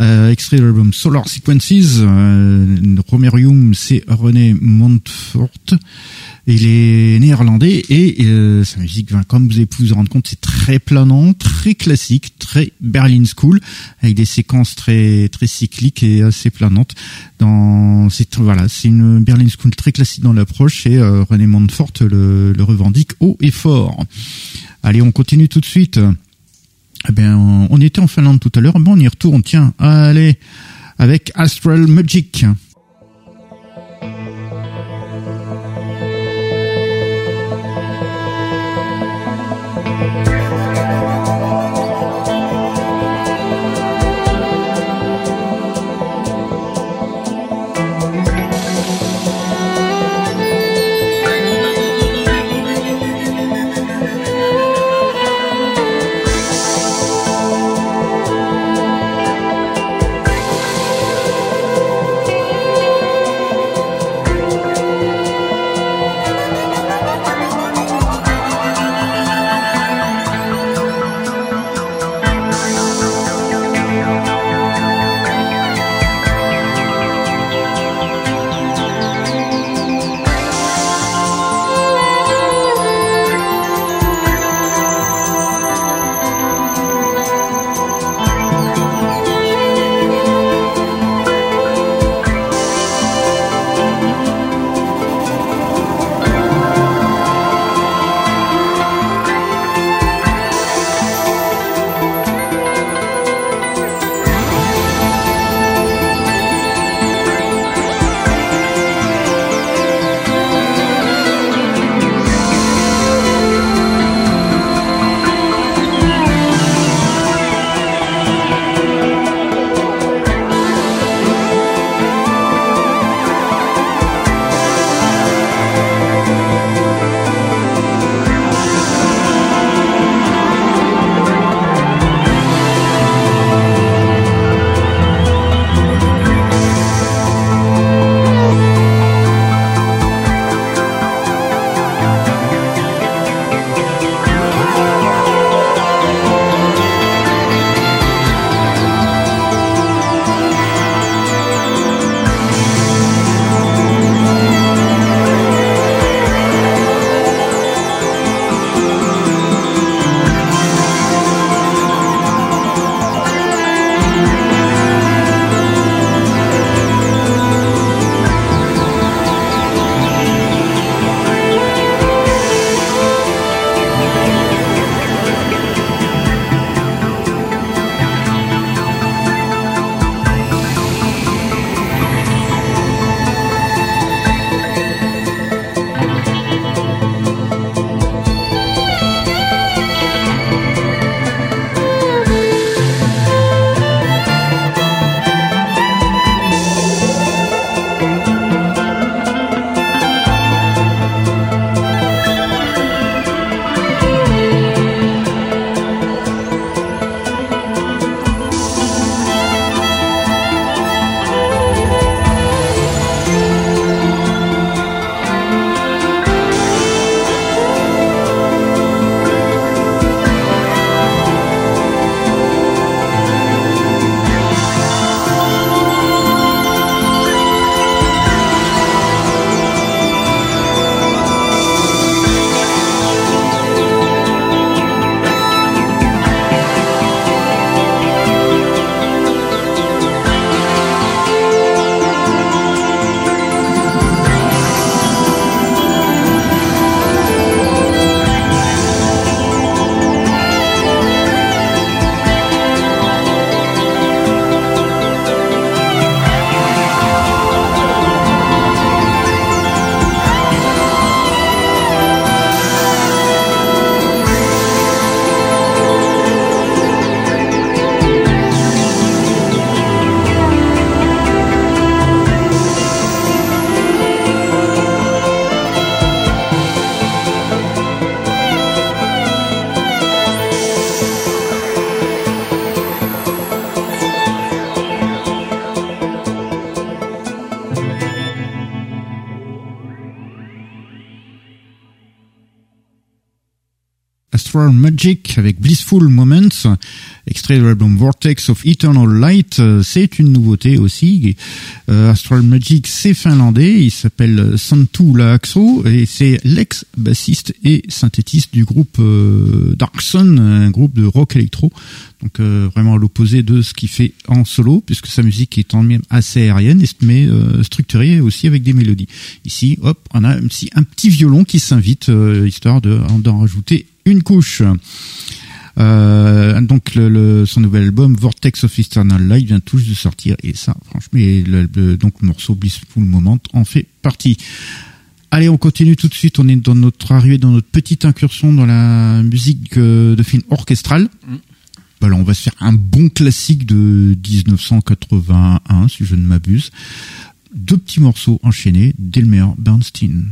[0.00, 2.00] Euh, extrait de l'album Solar Sequences.
[3.08, 5.50] Romerium, c'est René Montfort.
[6.46, 10.78] Il est néerlandais et euh, sa musique, comme vous avez vous rendre compte, c'est très
[10.78, 13.60] planant, très classique, très Berlin School,
[14.02, 16.94] avec des séquences très très cycliques et assez planantes.
[17.38, 21.92] Dans c'est voilà, c'est une Berlin School très classique dans l'approche et euh, René Montfort
[22.00, 24.04] le, le revendique haut et fort.
[24.82, 25.98] Allez, on continue tout de suite.
[27.08, 28.78] Eh bien, on était en Finlande tout à l'heure.
[28.80, 29.42] Bon, on y retourne.
[29.42, 30.38] Tiens, allez,
[30.98, 32.44] avec Astral Magic.
[294.64, 296.78] Astral Magic avec Blissful Moments,
[297.26, 299.60] extrait de l'album Vortex of Eternal Light.
[299.82, 301.36] C'est une nouveauté aussi.
[301.90, 303.82] Euh, Astral Magic, c'est finlandais.
[303.84, 310.94] Il s'appelle Santu Laakso et c'est l'ex-bassiste et synthétiste du groupe euh, Darkson, un groupe
[310.94, 311.70] de rock électro.
[312.24, 315.74] Donc euh, vraiment à l'opposé de ce qu'il fait en solo, puisque sa musique est
[315.74, 319.08] en même assez aérienne, mais euh, structurée aussi avec des mélodies.
[319.44, 323.86] Ici, hop, on a un petit, un petit violon qui s'invite, euh, histoire d'en rajouter
[324.04, 324.62] une couche.
[325.76, 330.76] donc le, son nouvel album Vortex of Eternal Light vient tous de sortir et ça
[330.88, 334.38] franchement le, donc le morceau Blissful Moment en fait partie.
[335.30, 336.38] Allez, on continue tout de suite.
[336.38, 341.08] On est dans notre arrivée dans notre petite incursion dans la musique de film orchestral.
[341.26, 341.36] Mm.
[342.00, 346.70] Voilà, on va se faire un bon classique de 1981, si je ne m'abuse.
[347.54, 350.28] Deux petits morceaux enchaînés d'Elmer Bernstein.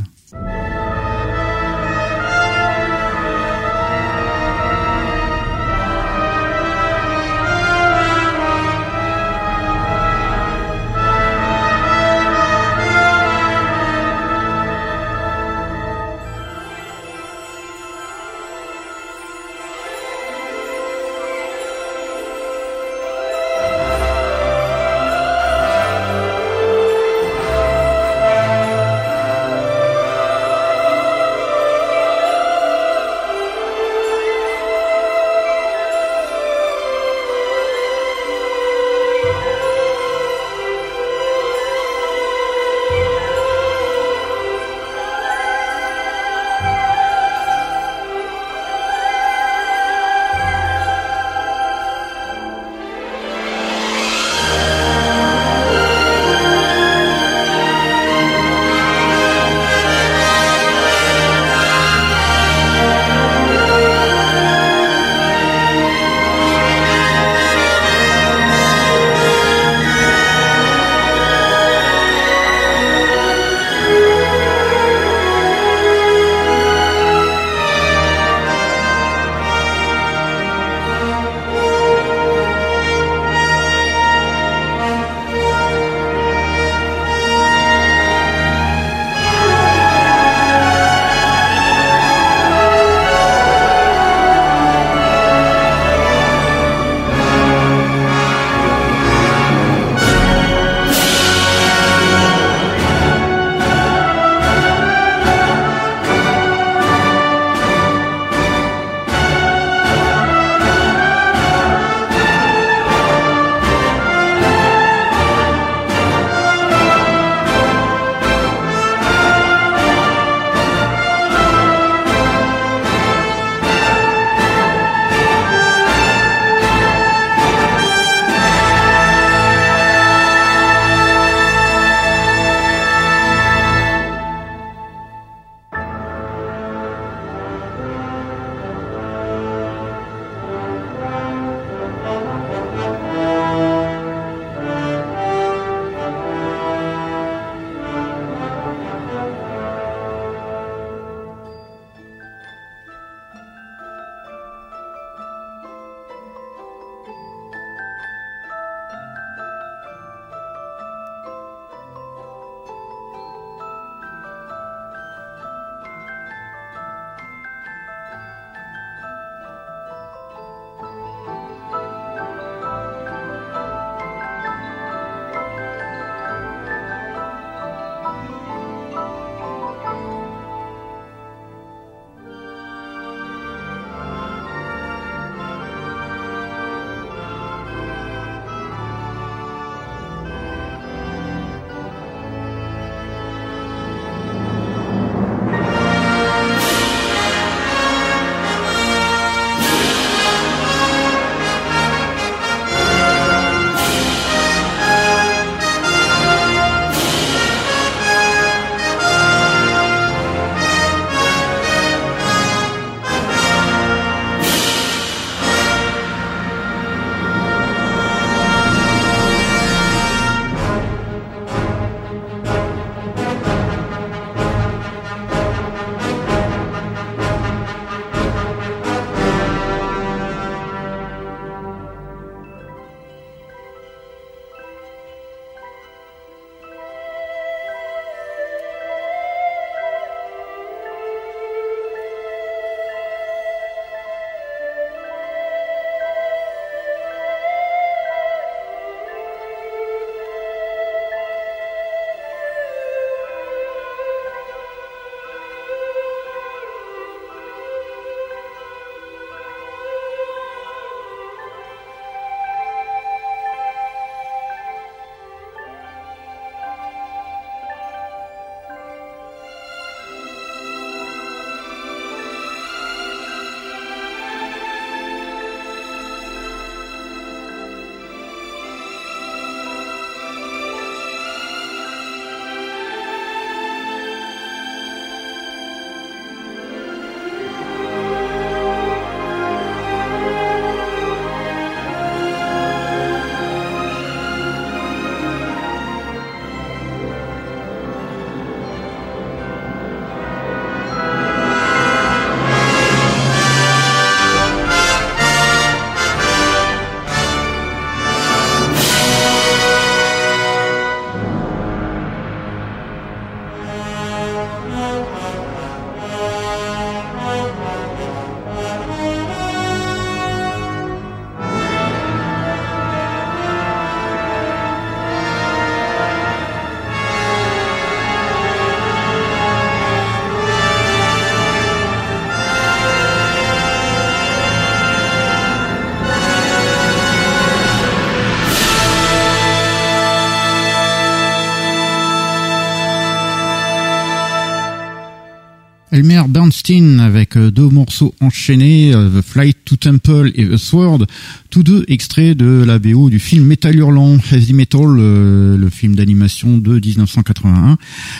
[345.93, 351.07] Elmer Bernstein avec euh, deux morceaux enchaînés, euh, The Flight to Temple et The Sword,
[351.51, 355.95] tous deux extraits de la BO du film Metal Hurlant, Heavy Metal, euh, le film
[355.95, 357.77] d'animation de 1981.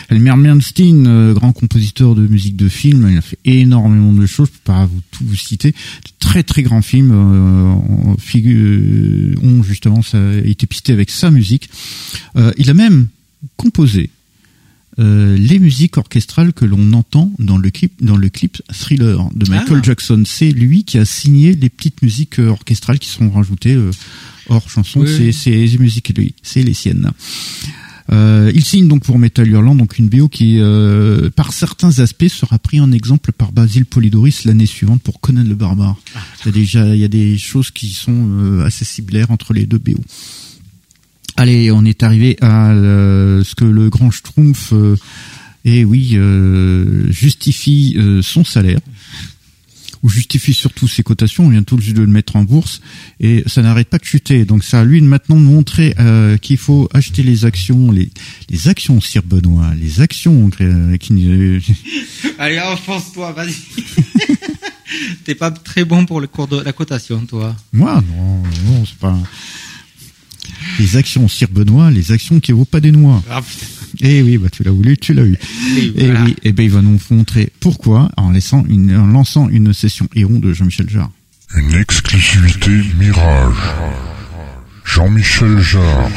[0.09, 4.53] Elmer Bernstein, grand compositeur de musique de film, il a fait énormément de choses, je
[4.53, 5.73] peux pas vous tout vous citer.
[6.19, 10.01] Très très grand film, euh, figure, ont justement
[10.45, 11.71] été pisté avec sa musique.
[12.57, 13.07] il a même
[13.57, 14.11] composé
[14.99, 19.49] euh, les musiques orchestrales que l'on entend dans le clip dans le clip Thriller de
[19.49, 19.83] Michael ah.
[19.83, 20.23] Jackson.
[20.25, 23.91] C'est lui qui a signé les petites musiques euh, orchestrales qui sont rajoutées euh,
[24.49, 25.03] hors chanson.
[25.07, 27.11] C'est les musiques lui, c'est les siennes.
[28.11, 32.27] Euh, il signe donc pour Metal Hurlant donc une BO qui, euh, par certains aspects,
[32.27, 35.95] sera pris en exemple par Basil Polidoris l'année suivante pour Conan le Barbare.
[36.13, 36.19] Ah.
[36.41, 39.65] Il y a déjà il y a des choses qui sont assez similaires entre les
[39.65, 39.99] deux BO.
[41.35, 44.95] Allez, on est arrivé à euh, ce que le grand Schtroumpf, euh,
[45.65, 48.79] et oui, euh, justifie son salaire
[50.03, 51.45] ou justifie surtout ses cotations.
[51.45, 52.81] On vient tout juste de le mettre en bourse
[53.21, 54.43] et ça n'arrête pas de chuter.
[54.43, 55.95] Donc ça a lui maintenant montrer
[56.41, 58.09] qu'il faut acheter les actions, les,
[58.49, 60.49] les actions Sir Benoît, les actions
[60.99, 61.61] qui.
[62.37, 63.55] Allez, enfonce-toi, vas-y.
[65.23, 67.55] T'es pas très bon pour le cours de la cotation, toi.
[67.71, 69.17] Moi, non, non, c'est pas
[70.79, 73.21] les actions Sir Benoît, les actions qui vaut pas des noix.
[73.29, 73.41] Ah,
[74.01, 75.37] eh oui, bah tu l'as voulu, tu l'as eu.
[75.77, 79.07] Et, eh oui, et eh ben il va nous montrer pourquoi en, laissant une, en
[79.07, 81.11] lançant une session Héron de Jean-Michel Jarre.
[81.55, 83.55] Une exclusivité Mirage.
[84.83, 86.09] Jean-Michel Jarre.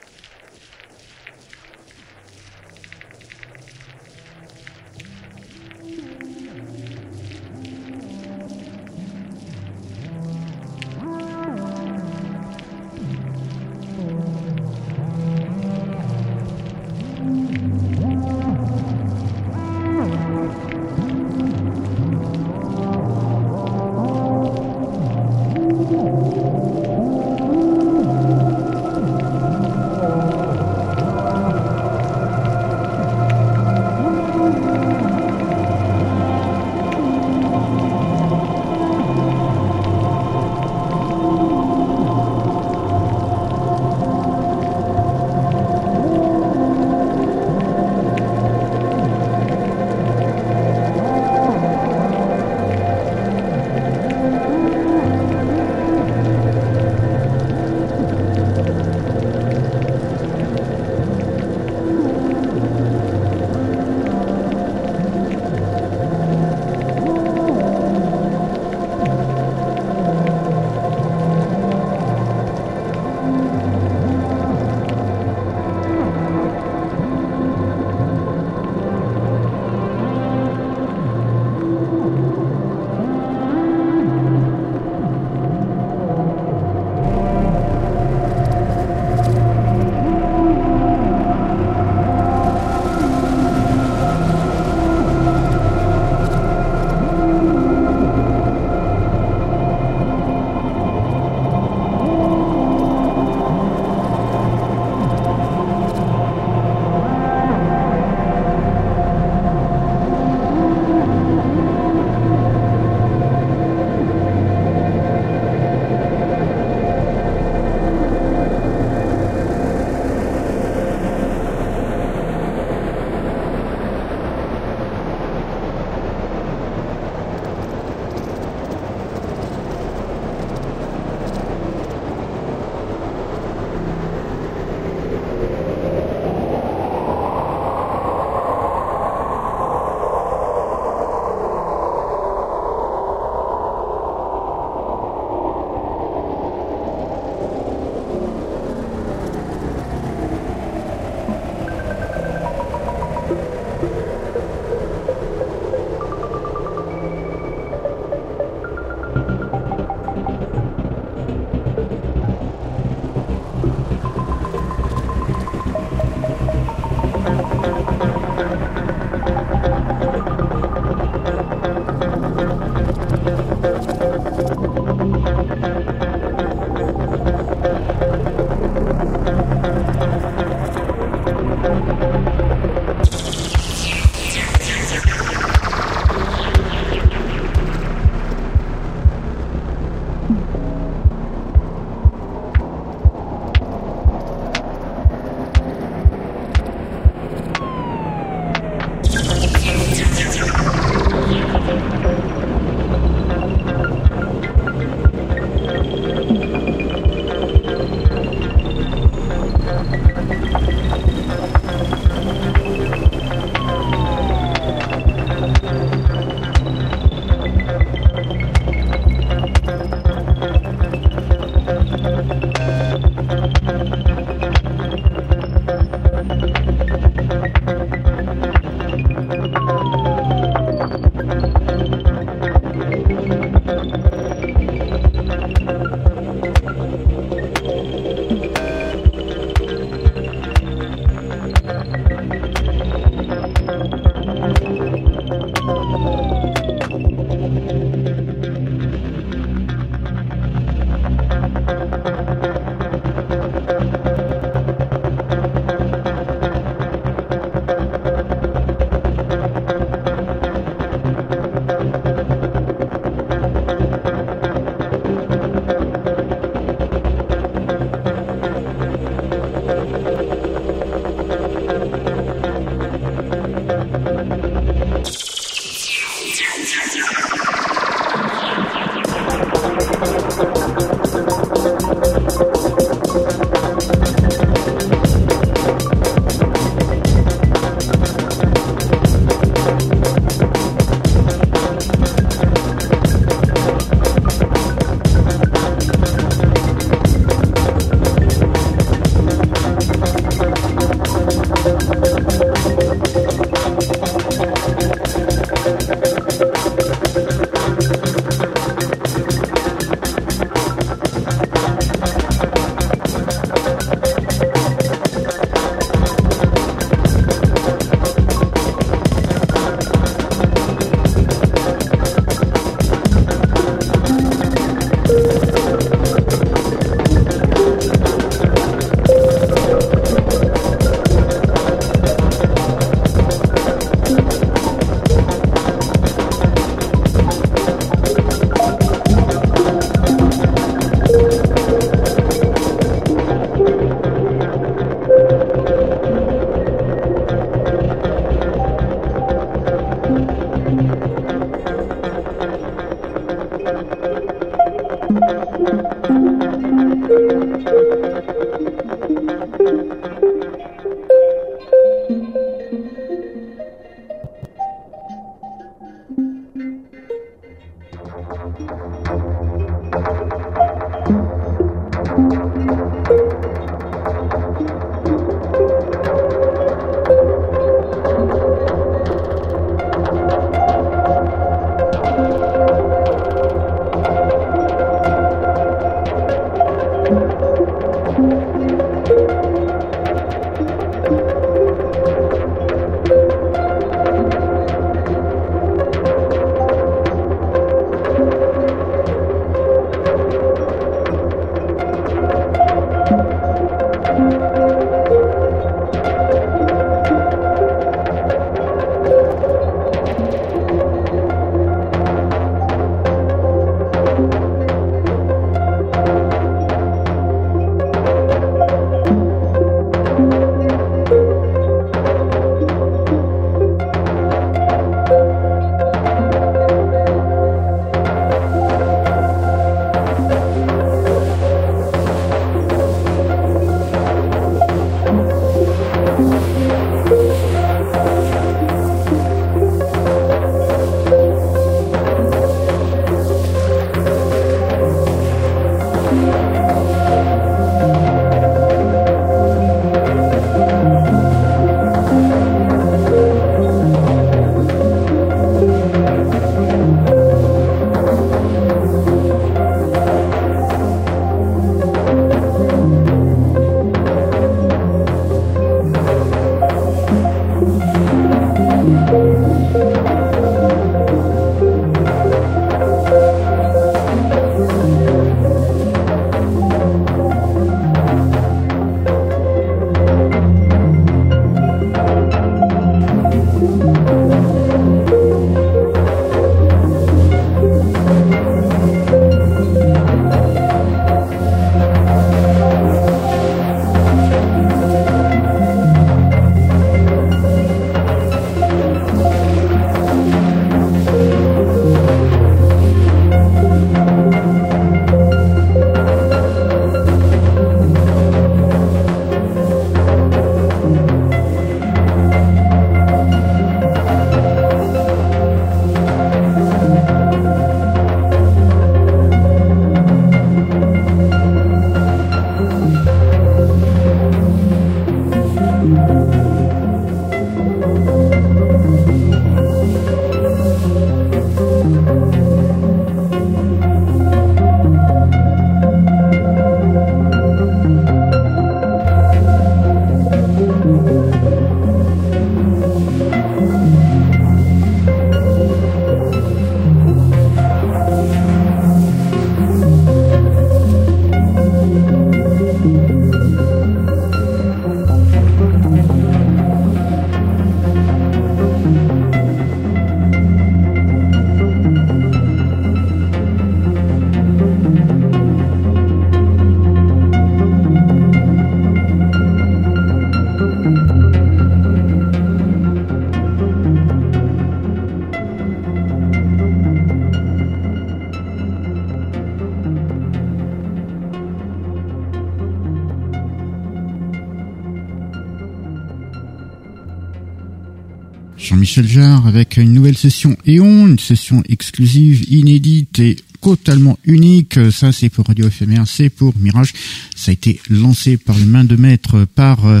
[588.90, 594.90] Jean-Michel Jarre avec une nouvelle session Eon, une session exclusive, inédite et totalement unique.
[594.90, 596.92] Ça, c'est pour Radio Éphémère, c'est pour Mirage.
[597.36, 600.00] Ça a été lancé par les mains de maître par euh,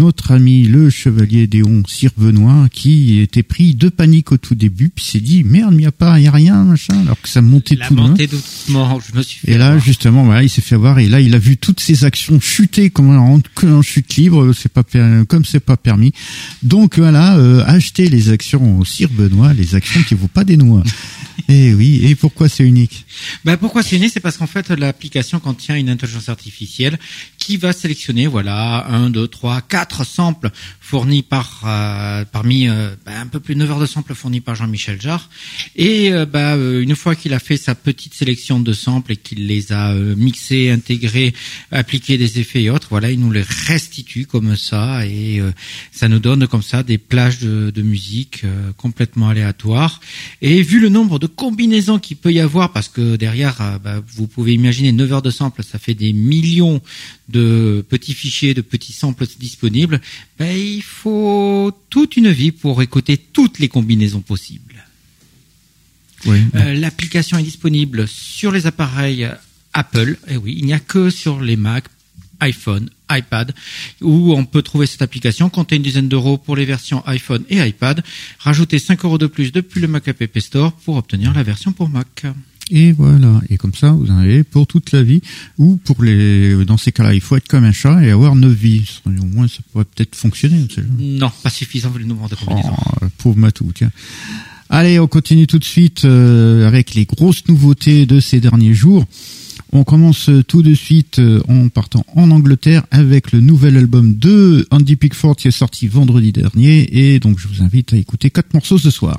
[0.00, 4.88] notre ami le chevalier Déon Sir Benoît qui était pris de panique au tout début
[4.88, 7.28] puis s'est dit merde, il n'y a pas, il y a rien, machin, alors que
[7.28, 8.14] ça montait La tout loin.
[8.14, 11.20] doucement, je me suis fait Et là, justement, voilà, il s'est fait avoir et là,
[11.20, 14.84] il a vu toutes ses actions chuter comme en, chute libre, c'est pas
[15.28, 16.12] comme c'est pas permis.
[16.62, 20.56] Donc voilà, euh, achetez les actions au Sir Benoît, les actions qui vaut pas des
[20.56, 20.82] noix.
[21.48, 23.06] et oui, et pourquoi c'est unique
[23.44, 24.12] Ben pourquoi c'est unique?
[24.12, 26.98] C'est parce qu'en fait l'application contient une intelligence artificielle
[27.38, 30.50] qui va sélectionner voilà un, deux, trois, quatre samples
[30.80, 34.40] fournis par euh, parmi euh, ben, un peu plus de 9 heures de samples fournis
[34.40, 35.28] par Jean-Michel Jarre.
[35.76, 39.16] Et euh, ben, euh, une fois qu'il a fait sa petite sélection de samples et
[39.16, 41.34] qu'il les a mixés, intégrés,
[41.70, 45.40] appliqués des effets et autres, voilà, il nous les restitue comme ça et
[45.92, 48.44] ça nous donne comme ça des plages de, de musique
[48.76, 50.00] complètement aléatoires.
[50.42, 54.02] Et vu le nombre de combinaisons qu'il peut y avoir, parce que derrière, euh, bah,
[54.14, 56.80] vous pouvez imaginer 9 heures de samples, ça fait des millions
[57.28, 60.00] de petits fichiers, de petits samples disponibles,
[60.38, 64.84] bah, il faut toute une vie pour écouter toutes les combinaisons possibles.
[66.26, 66.38] Oui.
[66.54, 69.28] Euh, L'application est disponible sur les appareils
[69.72, 71.84] Apple, et oui, il n'y a que sur les Mac,
[72.40, 73.54] iPhone, iPad,
[74.00, 77.58] où on peut trouver cette application, compter une dizaine d'euros pour les versions iPhone et
[77.58, 78.02] iPad,
[78.38, 81.88] rajouter 5 euros de plus depuis le Mac App Store pour obtenir la version pour
[81.88, 82.26] Mac.
[82.70, 83.40] Et voilà.
[83.50, 85.20] Et comme ça, vous en avez pour toute la vie.
[85.58, 88.52] Ou pour les, dans ces cas-là, il faut être comme un chat et avoir neuf
[88.52, 89.00] vies.
[89.06, 90.66] Au moins, ça pourrait peut-être fonctionner.
[90.98, 92.76] Non, pas suffisant vu le nombre de combinaisons.
[93.02, 93.90] Oh, pauvre Matou, tiens.
[94.68, 99.04] Allez, on continue tout de suite euh, avec les grosses nouveautés de ces derniers jours.
[99.72, 104.66] On commence tout de suite euh, en partant en Angleterre avec le nouvel album de
[104.70, 106.88] Andy Pickford qui est sorti vendredi dernier.
[106.92, 109.16] Et donc, je vous invite à écouter quatre morceaux ce soir.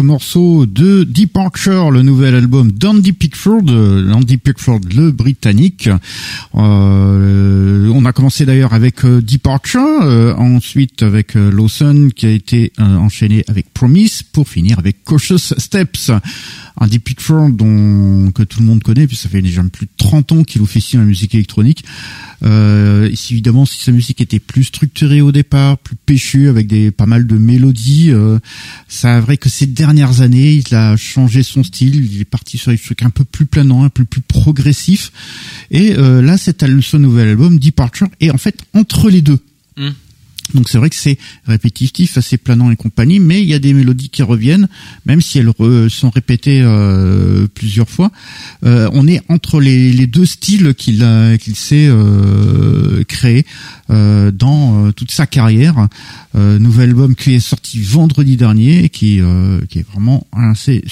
[0.00, 5.90] Quatre morceaux de Departure, le nouvel album d'Andy Pickford, euh, Andy Pickford, le britannique.
[6.54, 12.72] Euh, on a commencé d'ailleurs avec euh, Departure, euh, ensuite avec Lawson qui a été
[12.78, 16.10] enchaîné avec Promise, pour finir avec Cautious Steps.
[16.80, 20.32] Andy Pickford, dont, que tout le monde connaît, puis ça fait déjà plus de 30
[20.32, 21.84] ans qu'il officie dans la musique électronique.
[22.42, 27.04] Euh, évidemment, si sa musique était plus structurée au départ, plus péchue, avec des pas
[27.04, 28.38] mal de mélodies, euh,
[28.88, 32.72] c'est vrai que ces dernières années, il a changé son style, il est parti sur
[32.72, 35.12] des trucs un peu plus planants, un peu plus progressifs.
[35.70, 39.38] Et euh, là, c'est ce nouvel album, Departure, est en fait entre les deux.
[39.76, 39.90] Mmh.
[40.54, 43.72] Donc c'est vrai que c'est répétitif, assez planant et compagnie, mais il y a des
[43.72, 44.68] mélodies qui reviennent,
[45.06, 45.52] même si elles
[45.90, 48.10] sont répétées euh, plusieurs fois.
[48.64, 50.96] Euh, on est entre les, deux styles qu'il
[51.54, 53.46] s'est euh, créé
[53.90, 55.88] euh, dans toute sa carrière.
[56.34, 59.20] nouvel album qui est sorti vendredi dernier, qui
[59.68, 60.82] qui est vraiment assez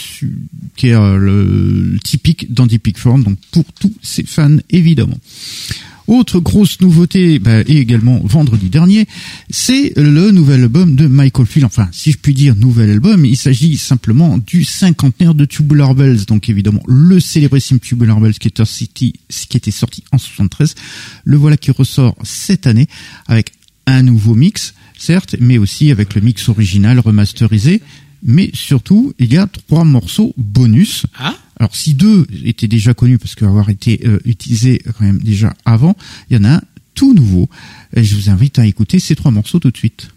[0.77, 5.19] qui est le, typique d'Andy Pickford, donc pour tous ses fans évidemment.
[6.09, 9.07] Autre grosse nouveauté, bah, et également vendredi dernier,
[9.51, 11.67] c'est le nouvel album de Michael Field.
[11.67, 16.25] Enfin, si je puis dire nouvel album, il s'agit simplement du cinquantenaire de Tubular Bells.
[16.25, 18.89] Donc évidemment, le célébrissime Tubular Bells qui était, sorti,
[19.29, 20.75] qui était sorti en 73.
[21.25, 22.89] Le voilà qui ressort cette année
[23.27, 23.53] avec
[23.85, 27.83] un nouveau mix, certes, mais aussi avec le mix original remasterisé.
[28.23, 31.05] Mais surtout, il y a trois morceaux bonus.
[31.19, 35.55] Ah alors si deux étaient déjà connus parce qu'avoir été euh, utilisés quand même déjà
[35.65, 35.97] avant,
[36.31, 36.63] il y en a un
[36.95, 37.49] tout nouveau.
[37.95, 40.09] Je vous invite à écouter ces trois morceaux tout de suite.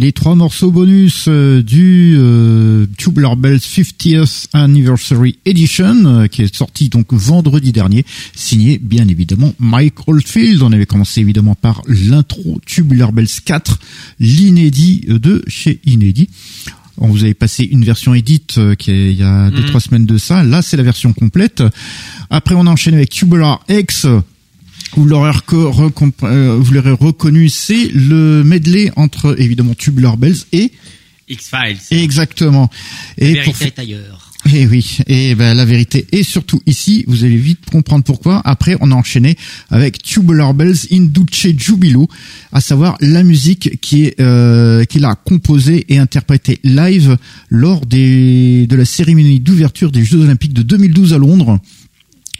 [0.00, 6.54] Les trois morceaux bonus euh, du euh, Tubular Bells 50th Anniversary Edition euh, qui est
[6.54, 10.62] sorti donc vendredi dernier, signé bien évidemment Mike Oldfield.
[10.62, 13.78] On avait commencé évidemment par l'intro Tubular Bells 4,
[14.20, 16.30] l'inédit de chez Inédit.
[16.96, 19.66] On vous avait passé une version édite euh, qui est il y a deux Mhm.
[19.66, 20.42] trois semaines de ça.
[20.44, 21.62] Là, c'est la version complète.
[22.30, 24.06] Après, on a enchaîné avec Tubular X.
[24.96, 30.72] Vous l'aurez euh, vous l'aurez reconnu, c'est le medley entre évidemment Tubular Bells et
[31.28, 31.78] X-Files.
[31.92, 32.68] exactement.
[33.18, 34.32] La Et vérité pour, est ailleurs.
[34.52, 37.04] et oui, et ben la vérité est surtout ici.
[37.06, 38.40] Vous allez vite comprendre pourquoi.
[38.44, 39.36] Après, on a enchaîné
[39.70, 42.08] avec Tubular Bells in Duce Jubilo,
[42.52, 47.16] à savoir la musique qui est euh, qu'il a composée et interprétée live
[47.48, 51.60] lors des de la cérémonie d'ouverture des Jeux Olympiques de 2012 à Londres.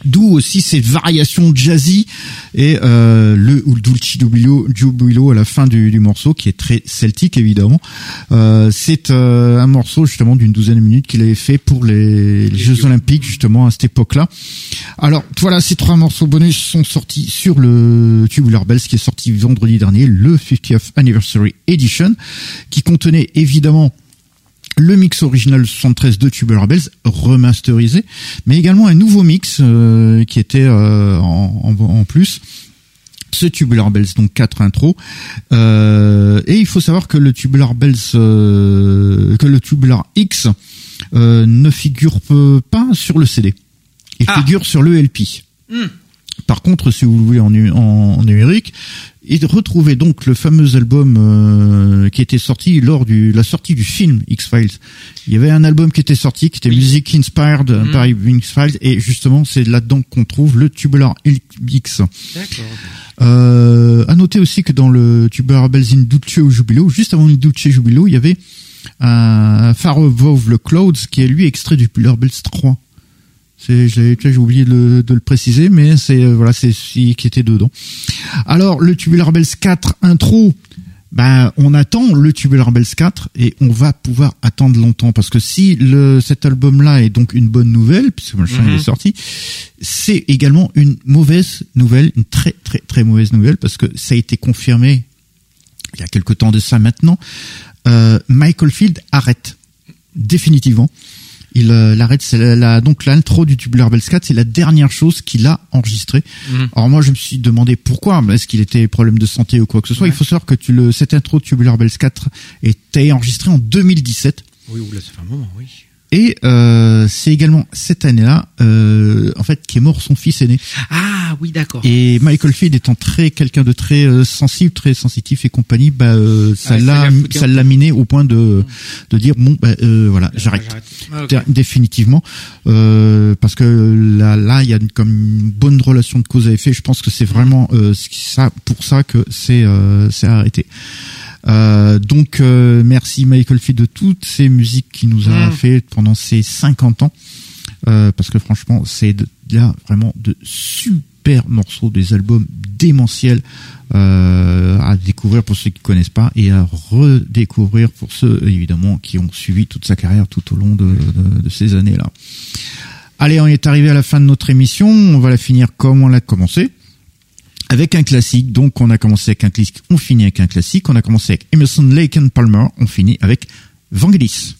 [0.05, 2.07] D'où aussi ces variations jazzy
[2.55, 6.81] et euh, le Dulci Jubilo, Jubilo à la fin du, du morceau qui est très
[6.85, 7.79] celtique évidemment.
[8.31, 12.49] Euh, c'est euh, un morceau justement d'une douzaine de minutes qu'il avait fait pour les,
[12.49, 14.27] les Jeux Olympiques justement à cette époque-là.
[14.97, 19.31] Alors voilà, ces trois morceaux bonus sont sortis sur le Tubular Bells qui est sorti
[19.31, 22.15] vendredi dernier, le 50th Anniversary Edition,
[22.69, 23.91] qui contenait évidemment
[24.81, 28.03] le mix original 73 de Tubular Bells remasterisé,
[28.45, 32.41] mais également un nouveau mix euh, qui était euh, en, en- en plus.
[33.33, 34.93] Ce Tubular Bells, donc quatre intros.
[35.53, 40.47] Euh, et il faut savoir que le Tubular Bells, que le Tubular X
[41.13, 42.19] ne figure
[42.69, 43.53] pas sur le CD.
[44.19, 44.35] Il Ah.
[44.39, 45.43] figure sur le LP.
[45.71, 45.87] Hmm.
[46.45, 48.73] Par contre, si vous le voulez en, nu- en, en numérique,
[49.33, 53.73] et de retrouver donc le fameux album euh, qui était sorti lors de la sortie
[53.75, 54.71] du film X-Files.
[55.25, 57.91] Il y avait un album qui était sorti, qui était Music Inspired Mhm.
[57.91, 62.01] par X-Files, et justement, c'est là-dedans qu'on trouve le Tubular X.
[62.35, 62.65] D'accord.
[63.21, 67.37] Euh, à noter aussi que dans le Tubular Bells in Duce Jubilo, juste avant le
[67.37, 68.35] Duce Jubilo, il y avait
[68.99, 72.77] un Far Above the Clouds qui est lui extrait du Tubular Bells 3.
[73.65, 77.15] C'est, j'ai, j'ai oublié de le, de le préciser, mais c'est euh, voilà, c'est celui
[77.15, 77.69] qui était dedans.
[78.45, 80.53] Alors le Tubular Bells 4 intro,
[81.11, 85.39] ben on attend le Tubular Bells 4 et on va pouvoir attendre longtemps parce que
[85.39, 88.69] si le cet album-là est donc une bonne nouvelle puisque le machin Mhm.
[88.69, 89.13] il est sorti,
[89.81, 94.17] c'est également une mauvaise nouvelle, une très très très mauvaise nouvelle parce que ça a
[94.17, 95.03] été confirmé
[95.95, 97.19] il y a quelque temps de ça maintenant.
[97.87, 99.57] Euh, Michael Field arrête
[100.15, 100.89] définitivement.
[101.53, 104.91] Il euh, l'arrête, c'est la, la- donc l'intro du Tubular Bells 4, c'est la dernière
[104.91, 106.23] chose qu'il a enregistrée.
[106.51, 106.69] Mhm.
[106.75, 108.23] Alors moi, je me suis demandé pourquoi.
[108.31, 110.03] Est-ce qu'il était problème de santé ou quoi que ce soit?
[110.07, 110.09] Ouais.
[110.13, 112.29] Il faut savoir que tu le, cette intro Tubular Bells 4
[112.63, 114.43] était enregistrée en 2017.
[114.69, 115.65] Oui, oula, ça fait un moment, oui.
[116.13, 120.59] Et euh, c'est également cette année-là, euh, en fait, qu'est mort son fils aîné.
[120.89, 121.79] Ah, oui, d'accord.
[121.85, 126.13] Et Michael Field étant très quelqu'un de très euh, sensible, très sensitif et compagnie, bah
[126.13, 128.65] euh, ça Ah, ça l'a ça l'a miné au point de
[129.09, 130.67] de dire bon bah euh, voilà j'arrête
[131.13, 131.29] Ah, ok.
[131.29, 132.21] Dé- définitivement
[132.67, 133.63] euh, parce que
[134.19, 136.73] là là il y a une, comme une bonne relation de cause à effet.
[136.73, 140.27] Je pense que c'est vraiment euh, ce qui- ça pour ça que c'est euh, c'est
[140.27, 140.65] arrêté.
[141.47, 145.51] Euh, donc euh, merci Michael Field de toutes ces musiques qu'il nous a Mm.
[145.51, 147.11] fait pendant ces 50 ans.
[147.87, 149.15] Euh, parce que franchement, c'est
[149.51, 152.45] là vraiment de super morceaux, des albums
[152.77, 153.41] démentiels
[153.95, 159.17] euh, à découvrir pour ceux qui connaissent pas et à redécouvrir pour ceux évidemment qui
[159.17, 162.11] ont suivi toute sa carrière tout au long de, de- de ces années-là.
[163.19, 164.87] Allez, on est arrivé à la fin de notre émission.
[164.89, 166.69] On va la finir comme on l'a commencé.
[167.71, 170.89] Avec un classique, donc on a commencé avec un classique, on finit avec un classique.
[170.89, 173.47] On a commencé avec Emerson, Lake and Palmer, on finit avec
[173.93, 174.57] Vangelis.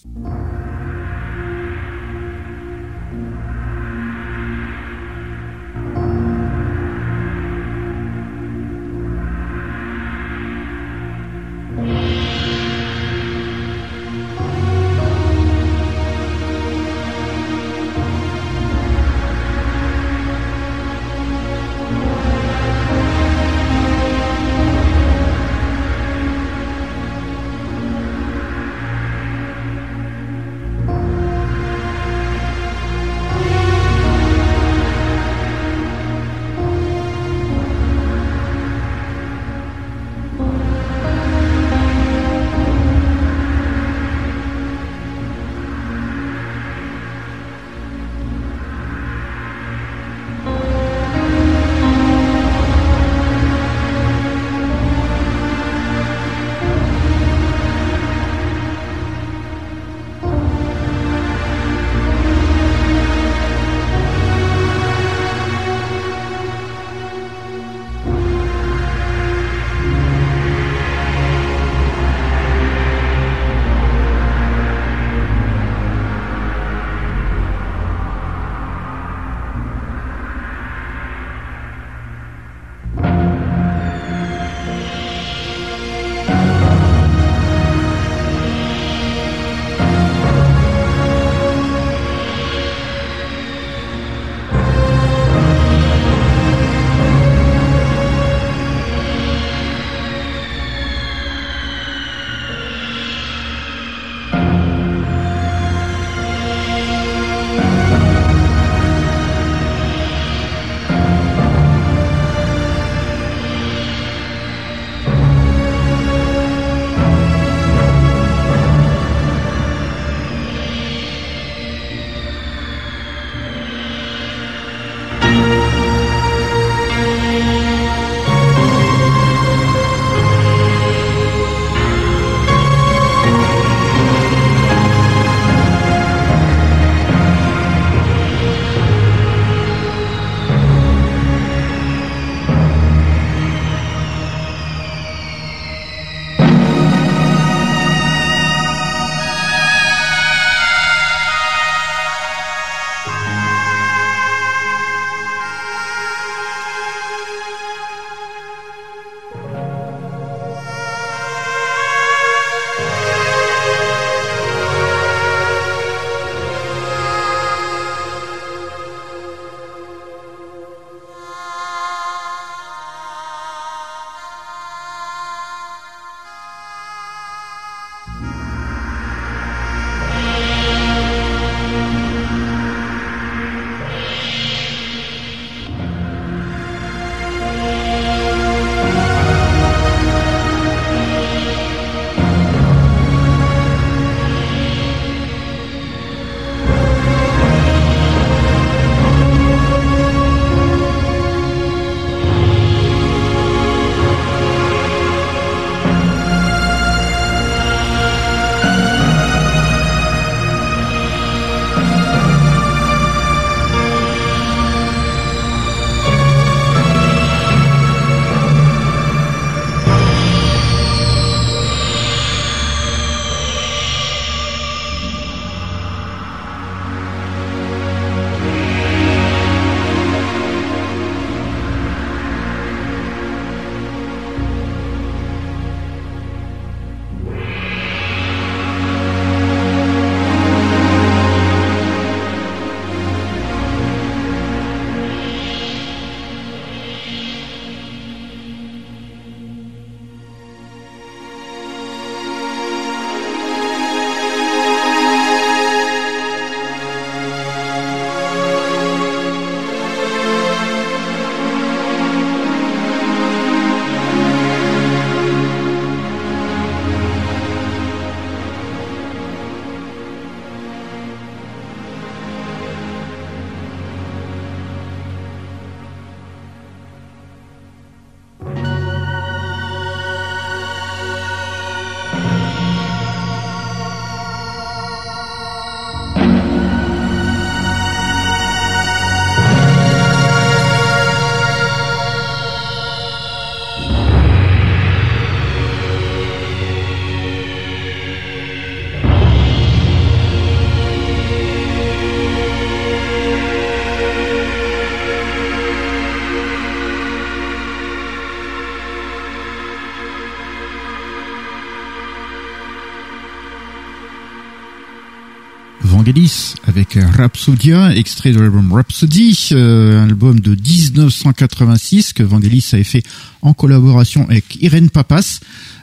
[316.68, 323.04] Avec Rhapsodia, extrait de l'album Rhapsody, euh, un album de 1986 que Vangelis avait fait
[323.42, 325.40] en collaboration avec Irene Papas